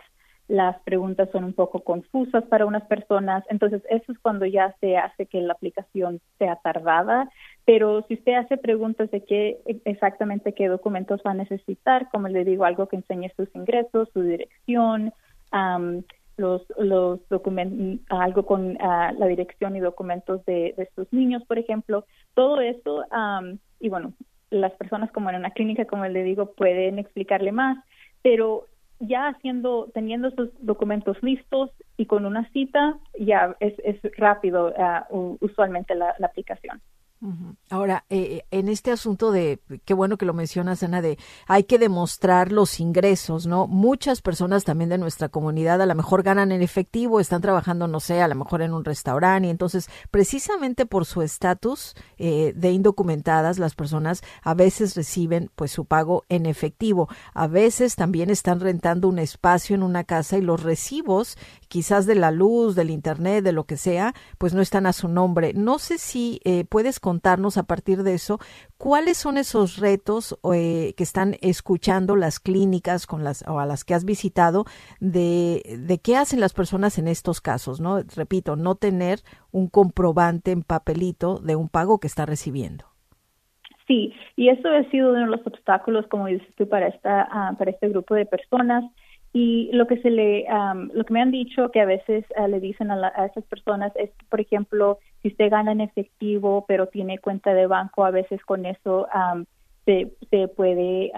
las 0.51 0.77
preguntas 0.81 1.29
son 1.31 1.46
un 1.46 1.53
poco 1.53 1.79
confusas 1.79 2.43
para 2.43 2.65
unas 2.65 2.84
personas, 2.84 3.41
entonces 3.50 3.81
eso 3.89 4.12
es 4.12 4.20
cuando 4.20 4.46
ya 4.46 4.75
se 4.81 4.98
hace 4.98 5.25
que 5.25 5.39
la 5.39 5.53
aplicación 5.53 6.20
sea 6.39 6.58
tardada, 6.58 7.29
pero 7.63 8.05
si 8.10 8.15
usted 8.15 8.34
hace 8.34 8.58
preguntas 8.58 9.10
de 9.12 9.24
qué 9.24 9.62
exactamente 9.86 10.53
qué 10.53 10.67
documentos 10.67 11.22
va 11.25 11.31
a 11.31 11.36
necesitar, 11.36 12.10
como 12.12 12.27
le 12.27 12.43
digo, 12.43 12.65
algo 12.65 12.89
que 12.89 12.98
enseñe 12.98 13.31
sus 13.38 13.48
ingresos, 13.55 14.10
su 14.13 14.24
dirección, 14.24 15.13
los, 16.36 16.65
los 16.77 17.29
documentos, 17.29 18.05
algo 18.10 18.46
con 18.46 18.77
ah, 18.81 19.13
la 19.17 19.27
dirección 19.27 19.77
y 19.77 19.79
documentos 19.79 20.43
de, 20.43 20.74
de, 20.75 20.89
sus 20.98 21.08
niños, 21.13 21.43
por 21.48 21.60
ejemplo, 21.60 22.03
todo 22.34 22.60
eso, 22.60 23.05
y 23.79 23.88
bueno, 23.88 24.12
las 24.50 24.74
personas 24.74 25.13
como 25.13 25.29
en 25.29 25.38
una 25.38 25.51
clínica, 25.51 25.86
como 25.86 26.05
le 26.05 26.24
digo, 26.24 26.51
pueden 26.55 27.00
explicarle 27.00 27.53
más, 27.53 27.77
pero 28.22 28.67
ya 29.01 29.27
haciendo, 29.27 29.89
teniendo 29.93 30.29
esos 30.29 30.50
documentos 30.60 31.22
listos 31.22 31.72
y 31.98 32.05
con 32.05 32.25
una 32.25 32.50
cita, 32.51 32.98
ya 33.20 33.55
es, 33.60 33.74
es 33.84 33.98
rápido 34.17 34.74
uh, 35.10 35.38
usualmente 35.41 35.96
la, 35.96 36.15
la 36.20 36.27
aplicación. 36.27 36.81
Ahora, 37.69 38.03
eh, 38.09 38.45
en 38.49 38.67
este 38.67 38.91
asunto 38.91 39.31
de, 39.31 39.59
qué 39.85 39.93
bueno 39.93 40.17
que 40.17 40.25
lo 40.25 40.33
mencionas, 40.33 40.81
Ana, 40.81 41.03
de 41.03 41.19
hay 41.47 41.65
que 41.65 41.77
demostrar 41.77 42.51
los 42.51 42.79
ingresos, 42.79 43.45
¿no? 43.45 43.67
Muchas 43.67 44.23
personas 44.23 44.63
también 44.63 44.89
de 44.89 44.97
nuestra 44.97 45.29
comunidad 45.29 45.79
a 45.83 45.85
lo 45.85 45.93
mejor 45.93 46.23
ganan 46.23 46.51
en 46.51 46.63
efectivo, 46.63 47.19
están 47.19 47.41
trabajando, 47.41 47.87
no 47.87 47.99
sé, 47.99 48.23
a 48.23 48.27
lo 48.27 48.33
mejor 48.33 48.63
en 48.63 48.73
un 48.73 48.83
restaurante, 48.83 49.47
y 49.47 49.51
entonces, 49.51 49.87
precisamente 50.09 50.87
por 50.87 51.05
su 51.05 51.21
estatus 51.21 51.93
eh, 52.17 52.53
de 52.55 52.71
indocumentadas, 52.71 53.59
las 53.59 53.75
personas 53.75 54.23
a 54.41 54.55
veces 54.55 54.95
reciben 54.95 55.51
pues 55.55 55.71
su 55.71 55.85
pago 55.85 56.23
en 56.27 56.47
efectivo. 56.47 57.07
A 57.35 57.45
veces 57.45 57.95
también 57.95 58.31
están 58.31 58.59
rentando 58.59 59.07
un 59.07 59.19
espacio 59.19 59.75
en 59.75 59.83
una 59.83 60.05
casa 60.05 60.39
y 60.39 60.41
los 60.41 60.63
recibos, 60.63 61.37
quizás 61.67 62.07
de 62.07 62.15
la 62.15 62.31
luz, 62.31 62.73
del 62.75 62.89
internet, 62.89 63.43
de 63.43 63.51
lo 63.51 63.65
que 63.65 63.77
sea, 63.77 64.15
pues 64.39 64.55
no 64.55 64.61
están 64.61 64.87
a 64.87 64.93
su 64.93 65.07
nombre. 65.07 65.53
No 65.53 65.77
sé 65.77 65.99
si 65.99 66.41
eh, 66.43 66.65
puedes 66.65 66.99
contarnos 67.11 67.57
a 67.57 67.63
partir 67.63 68.03
de 68.03 68.13
eso 68.13 68.39
cuáles 68.77 69.17
son 69.17 69.37
esos 69.37 69.77
retos 69.77 70.39
eh, 70.53 70.93
que 70.95 71.03
están 71.03 71.35
escuchando 71.41 72.15
las 72.15 72.39
clínicas 72.39 73.05
con 73.05 73.25
las 73.25 73.45
o 73.49 73.59
a 73.59 73.65
las 73.65 73.83
que 73.83 73.93
has 73.93 74.05
visitado 74.05 74.63
de, 75.01 75.61
de 75.77 75.97
qué 75.99 76.15
hacen 76.15 76.39
las 76.39 76.53
personas 76.53 76.97
en 76.97 77.09
estos 77.09 77.41
casos, 77.41 77.81
¿no? 77.81 77.99
Repito, 78.15 78.55
no 78.55 78.75
tener 78.75 79.19
un 79.51 79.67
comprobante 79.67 80.51
en 80.51 80.63
papelito 80.63 81.39
de 81.39 81.57
un 81.57 81.67
pago 81.67 81.99
que 81.99 82.07
está 82.07 82.25
recibiendo. 82.25 82.85
Sí, 83.87 84.13
y 84.37 84.47
eso 84.47 84.69
ha 84.69 84.89
sido 84.89 85.09
uno 85.09 85.19
de 85.19 85.25
los 85.25 85.45
obstáculos, 85.45 86.07
como 86.07 86.27
dices 86.27 86.47
tú, 86.55 86.69
para 86.69 86.87
esta 86.87 87.27
ah, 87.29 87.55
para 87.57 87.71
este 87.71 87.89
grupo 87.89 88.15
de 88.15 88.25
personas 88.25 88.85
y 89.33 89.69
lo 89.71 89.88
que 89.88 89.97
se 90.01 90.09
le, 90.09 90.45
lo 90.93 91.05
que 91.05 91.13
me 91.13 91.21
han 91.21 91.31
dicho 91.31 91.71
que 91.71 91.79
a 91.79 91.85
veces 91.85 92.25
eh, 92.35 92.47
le 92.50 92.59
dicen 92.59 92.91
a, 92.91 93.13
a, 93.15 93.25
esas 93.27 93.45
personas 93.45 93.93
es, 93.95 94.09
por 94.29 94.41
ejemplo, 94.41 95.00
si 95.21 95.29
usted 95.29 95.50
gana 95.50 95.71
en 95.71 95.81
efectivo 95.81 96.65
pero 96.67 96.88
tiene 96.88 97.17
cuenta 97.17 97.53
de 97.53 97.67
banco, 97.67 98.03
a 98.03 98.11
veces 98.11 98.43
con 98.43 98.65
eso 98.65 99.07
se, 99.85 100.11
se 100.29 100.47
puede 100.50 101.11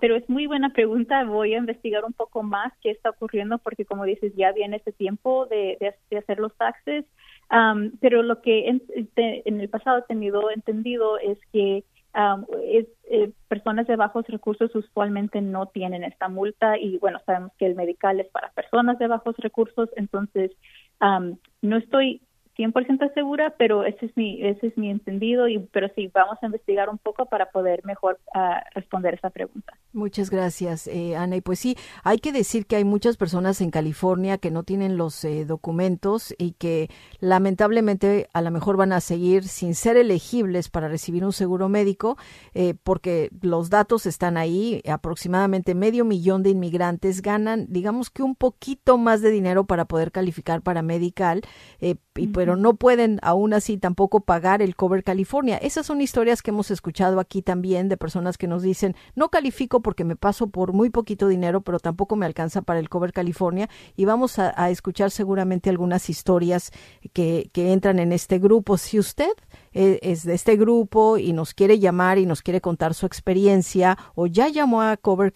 pero 0.00 0.16
es 0.16 0.28
muy 0.28 0.46
buena 0.46 0.70
pregunta. 0.70 1.24
Voy 1.24 1.54
a 1.54 1.58
investigar 1.58 2.04
un 2.04 2.12
poco 2.12 2.42
más 2.42 2.72
qué 2.80 2.90
está 2.90 3.10
ocurriendo 3.10 3.58
porque, 3.58 3.84
como 3.84 4.04
dices, 4.04 4.32
ya 4.36 4.52
viene 4.52 4.76
ese 4.76 4.92
tiempo 4.92 5.46
de, 5.46 5.76
de, 6.10 6.18
hacer 6.18 6.38
los 6.38 6.54
taxes. 6.56 7.04
Pero 8.00 8.22
lo 8.22 8.40
que 8.40 8.68
en, 8.68 8.82
en, 9.16 9.60
el 9.60 9.68
pasado 9.68 9.98
he 9.98 10.02
tenido 10.02 10.50
entendido 10.50 11.18
es 11.18 11.38
que 11.52 11.84
es, 12.68 12.86
eh, 13.10 13.32
personas 13.48 13.86
de 13.86 13.96
bajos 13.96 14.26
recursos 14.28 14.74
usualmente 14.74 15.40
no 15.40 15.66
tienen 15.66 16.04
esta 16.04 16.28
multa 16.28 16.78
y 16.78 16.98
bueno, 16.98 17.20
sabemos 17.26 17.52
que 17.58 17.66
el 17.66 17.74
medical 17.74 18.20
es 18.20 18.28
para 18.28 18.50
personas 18.50 18.98
de 18.98 19.08
bajos 19.08 19.36
recursos, 19.38 19.88
entonces 19.96 20.52
no 21.00 21.76
estoy 21.76 22.22
100% 22.56 23.12
segura, 23.14 23.54
pero 23.58 23.84
ese 23.84 24.06
es 24.06 24.16
mi 24.16 24.42
ese 24.42 24.68
es 24.68 24.78
mi 24.78 24.90
entendido 24.90 25.48
y 25.48 25.58
pero 25.58 25.88
sí 25.94 26.10
vamos 26.12 26.38
a 26.42 26.46
investigar 26.46 26.88
un 26.88 26.98
poco 26.98 27.26
para 27.26 27.50
poder 27.50 27.84
mejor 27.84 28.18
uh, 28.34 28.38
responder 28.74 29.14
esa 29.14 29.30
pregunta. 29.30 29.74
Muchas 29.92 30.30
gracias, 30.30 30.86
eh, 30.86 31.16
Ana. 31.16 31.36
Y 31.36 31.40
pues 31.40 31.58
sí, 31.58 31.76
hay 32.02 32.18
que 32.18 32.32
decir 32.32 32.66
que 32.66 32.76
hay 32.76 32.84
muchas 32.84 33.16
personas 33.16 33.60
en 33.60 33.70
California 33.70 34.38
que 34.38 34.50
no 34.50 34.62
tienen 34.62 34.96
los 34.96 35.24
eh, 35.24 35.44
documentos 35.44 36.34
y 36.38 36.52
que 36.52 36.88
lamentablemente 37.20 38.28
a 38.32 38.42
lo 38.42 38.50
mejor 38.50 38.76
van 38.76 38.92
a 38.92 39.00
seguir 39.00 39.44
sin 39.44 39.74
ser 39.74 39.96
elegibles 39.96 40.68
para 40.68 40.88
recibir 40.88 41.24
un 41.24 41.32
seguro 41.32 41.68
médico 41.68 42.16
eh, 42.54 42.74
porque 42.82 43.30
los 43.40 43.70
datos 43.70 44.06
están 44.06 44.36
ahí. 44.36 44.82
Aproximadamente 44.88 45.74
medio 45.74 46.04
millón 46.04 46.42
de 46.42 46.50
inmigrantes 46.50 47.22
ganan, 47.22 47.66
digamos 47.68 48.10
que 48.10 48.22
un 48.22 48.34
poquito 48.34 48.98
más 48.98 49.22
de 49.22 49.30
dinero 49.30 49.64
para 49.64 49.84
poder 49.84 50.12
calificar 50.12 50.62
para 50.62 50.82
medical. 50.82 51.42
Eh, 51.80 51.96
y, 52.16 52.28
pero 52.44 52.56
no 52.56 52.74
pueden 52.74 53.20
aún 53.22 53.54
así 53.54 53.78
tampoco 53.78 54.20
pagar 54.20 54.60
el 54.60 54.76
Cover 54.76 55.02
California. 55.02 55.56
Esas 55.56 55.86
son 55.86 56.02
historias 56.02 56.42
que 56.42 56.50
hemos 56.50 56.70
escuchado 56.70 57.18
aquí 57.18 57.40
también 57.40 57.88
de 57.88 57.96
personas 57.96 58.36
que 58.36 58.46
nos 58.46 58.62
dicen, 58.62 58.94
no 59.14 59.30
califico 59.30 59.80
porque 59.80 60.04
me 60.04 60.14
paso 60.14 60.48
por 60.48 60.74
muy 60.74 60.90
poquito 60.90 61.26
dinero, 61.26 61.62
pero 61.62 61.78
tampoco 61.78 62.16
me 62.16 62.26
alcanza 62.26 62.60
para 62.60 62.80
el 62.80 62.90
Cover 62.90 63.14
California. 63.14 63.70
Y 63.96 64.04
vamos 64.04 64.38
a, 64.38 64.52
a 64.62 64.68
escuchar 64.68 65.10
seguramente 65.10 65.70
algunas 65.70 66.10
historias 66.10 66.70
que, 67.14 67.48
que 67.54 67.72
entran 67.72 67.98
en 67.98 68.12
este 68.12 68.38
grupo. 68.38 68.76
Si 68.76 68.98
usted 68.98 69.32
eh, 69.74 69.98
es 70.02 70.24
de 70.24 70.34
este 70.34 70.56
grupo 70.56 71.18
y 71.18 71.32
nos 71.32 71.52
quiere 71.52 71.78
llamar 71.78 72.18
y 72.18 72.26
nos 72.26 72.42
quiere 72.42 72.60
contar 72.60 72.94
su 72.94 73.06
experiencia 73.06 73.98
o 74.14 74.26
ya 74.26 74.48
llamó 74.48 74.82
a 74.82 74.96
Cover, 74.96 75.32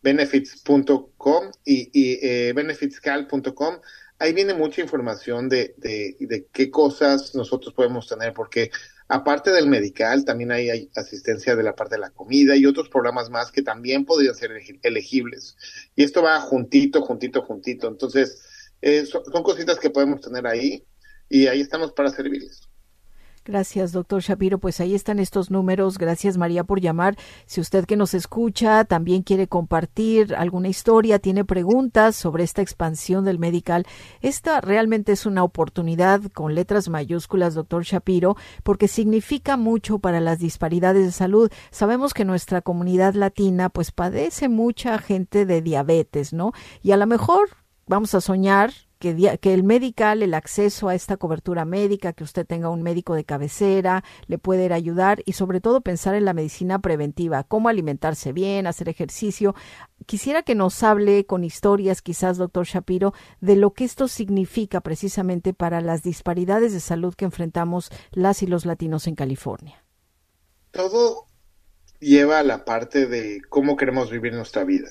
Benefits.com 0.02 1.50
y, 1.64 2.18
eh, 2.22 2.52
benefitscal.com 2.54 3.80
ahí 4.20 4.32
viene 4.34 4.54
mucha 4.54 4.82
información 4.82 5.48
de, 5.48 5.74
de, 5.78 6.16
de, 6.20 6.46
qué 6.52 6.70
cosas 6.70 7.34
nosotros 7.34 7.72
podemos 7.74 8.06
tener, 8.06 8.34
porque 8.34 8.70
aparte 9.08 9.50
del 9.50 9.66
medical, 9.66 10.24
también 10.24 10.52
hay, 10.52 10.70
hay, 10.70 10.90
asistencia 10.94 11.56
de 11.56 11.62
la 11.62 11.74
parte 11.74 11.96
de 11.96 12.02
la 12.02 12.10
comida 12.10 12.54
y 12.54 12.66
otros 12.66 12.88
programas 12.88 13.30
más 13.30 13.50
que 13.50 13.62
también 13.62 14.04
podrían 14.04 14.34
ser 14.34 14.52
elegibles. 14.82 15.56
Y 15.96 16.04
esto 16.04 16.22
va 16.22 16.40
juntito, 16.40 17.02
juntito, 17.02 17.42
juntito. 17.42 17.88
Entonces, 17.88 18.42
eh, 18.82 19.04
son, 19.06 19.24
son 19.24 19.42
cositas 19.42 19.78
que 19.78 19.90
podemos 19.90 20.20
tener 20.20 20.46
ahí 20.46 20.84
y 21.28 21.46
ahí 21.46 21.60
estamos 21.60 21.92
para 21.92 22.10
servirles. 22.10 22.69
Gracias, 23.50 23.90
doctor 23.90 24.22
Shapiro. 24.22 24.58
Pues 24.58 24.78
ahí 24.78 24.94
están 24.94 25.18
estos 25.18 25.50
números. 25.50 25.98
Gracias, 25.98 26.38
María, 26.38 26.62
por 26.62 26.80
llamar. 26.80 27.16
Si 27.46 27.60
usted 27.60 27.84
que 27.84 27.96
nos 27.96 28.14
escucha 28.14 28.84
también 28.84 29.24
quiere 29.24 29.48
compartir 29.48 30.36
alguna 30.36 30.68
historia, 30.68 31.18
tiene 31.18 31.44
preguntas 31.44 32.14
sobre 32.14 32.44
esta 32.44 32.62
expansión 32.62 33.24
del 33.24 33.40
medical, 33.40 33.88
esta 34.20 34.60
realmente 34.60 35.10
es 35.10 35.26
una 35.26 35.42
oportunidad 35.42 36.22
con 36.32 36.54
letras 36.54 36.88
mayúsculas, 36.88 37.54
doctor 37.54 37.82
Shapiro, 37.82 38.36
porque 38.62 38.86
significa 38.86 39.56
mucho 39.56 39.98
para 39.98 40.20
las 40.20 40.38
disparidades 40.38 41.04
de 41.04 41.10
salud. 41.10 41.50
Sabemos 41.72 42.14
que 42.14 42.24
nuestra 42.24 42.60
comunidad 42.62 43.14
latina 43.14 43.68
pues 43.68 43.90
padece 43.90 44.48
mucha 44.48 44.96
gente 44.98 45.44
de 45.44 45.60
diabetes, 45.60 46.32
¿no? 46.32 46.52
Y 46.82 46.92
a 46.92 46.96
lo 46.96 47.08
mejor 47.08 47.48
vamos 47.88 48.14
a 48.14 48.20
soñar 48.20 48.70
que, 49.00 49.38
el 49.42 49.64
medical, 49.64 50.22
el 50.22 50.34
acceso 50.34 50.88
a 50.88 50.94
esta 50.94 51.16
cobertura 51.16 51.64
médica, 51.64 52.12
que 52.12 52.22
usted 52.22 52.46
tenga 52.46 52.68
un 52.68 52.82
médico 52.82 53.14
de 53.14 53.24
cabecera, 53.24 54.04
le 54.26 54.36
puede 54.36 54.72
ayudar 54.72 55.22
y 55.24 55.32
sobre 55.32 55.60
todo 55.60 55.80
pensar 55.80 56.14
en 56.14 56.26
la 56.26 56.34
medicina 56.34 56.78
preventiva, 56.80 57.42
cómo 57.44 57.70
alimentarse 57.70 58.32
bien, 58.32 58.66
hacer 58.66 58.90
ejercicio. 58.90 59.54
Quisiera 60.04 60.42
que 60.42 60.54
nos 60.54 60.82
hable 60.82 61.24
con 61.24 61.44
historias, 61.44 62.02
quizás, 62.02 62.36
doctor 62.36 62.66
Shapiro, 62.66 63.14
de 63.40 63.56
lo 63.56 63.72
que 63.72 63.84
esto 63.84 64.06
significa 64.06 64.82
precisamente 64.82 65.54
para 65.54 65.80
las 65.80 66.02
disparidades 66.02 66.74
de 66.74 66.80
salud 66.80 67.14
que 67.14 67.24
enfrentamos 67.24 67.90
las 68.12 68.42
y 68.42 68.46
los 68.46 68.66
latinos 68.66 69.06
en 69.06 69.14
California. 69.14 69.82
Todo 70.72 71.26
lleva 72.00 72.38
a 72.38 72.44
la 72.44 72.66
parte 72.66 73.06
de 73.06 73.40
cómo 73.48 73.78
queremos 73.78 74.10
vivir 74.10 74.34
nuestra 74.34 74.64
vida. 74.64 74.90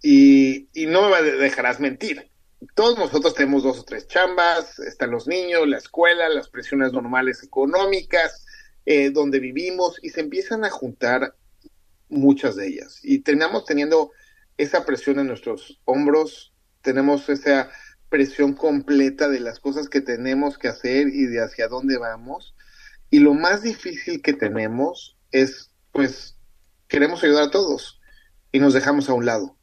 Y, 0.00 0.68
y 0.72 0.86
no 0.86 1.10
me 1.10 1.20
dejarás 1.20 1.80
mentir 1.80 2.30
todos 2.74 2.98
nosotros 2.98 3.34
tenemos 3.34 3.62
dos 3.62 3.78
o 3.80 3.84
tres 3.84 4.08
chambas, 4.08 4.78
están 4.80 5.10
los 5.10 5.28
niños, 5.28 5.68
la 5.68 5.78
escuela, 5.78 6.28
las 6.28 6.48
presiones 6.48 6.92
normales 6.92 7.42
económicas, 7.42 8.44
eh, 8.84 9.10
donde 9.10 9.38
vivimos, 9.38 9.98
y 10.02 10.10
se 10.10 10.20
empiezan 10.20 10.64
a 10.64 10.70
juntar 10.70 11.34
muchas 12.08 12.56
de 12.56 12.66
ellas. 12.68 13.00
Y 13.02 13.20
terminamos 13.20 13.64
teniendo 13.64 14.10
esa 14.56 14.84
presión 14.84 15.20
en 15.20 15.28
nuestros 15.28 15.80
hombros, 15.84 16.52
tenemos 16.82 17.28
esa 17.28 17.70
presión 18.08 18.54
completa 18.54 19.28
de 19.28 19.40
las 19.40 19.60
cosas 19.60 19.88
que 19.88 20.00
tenemos 20.00 20.58
que 20.58 20.68
hacer 20.68 21.08
y 21.08 21.26
de 21.26 21.42
hacia 21.42 21.68
dónde 21.68 21.98
vamos. 21.98 22.54
Y 23.10 23.20
lo 23.20 23.34
más 23.34 23.62
difícil 23.62 24.22
que 24.22 24.32
tenemos 24.32 25.16
es, 25.30 25.70
pues, 25.92 26.36
queremos 26.88 27.22
ayudar 27.22 27.44
a 27.44 27.50
todos 27.50 28.00
y 28.50 28.58
nos 28.58 28.72
dejamos 28.74 29.08
a 29.08 29.14
un 29.14 29.26
lado 29.26 29.57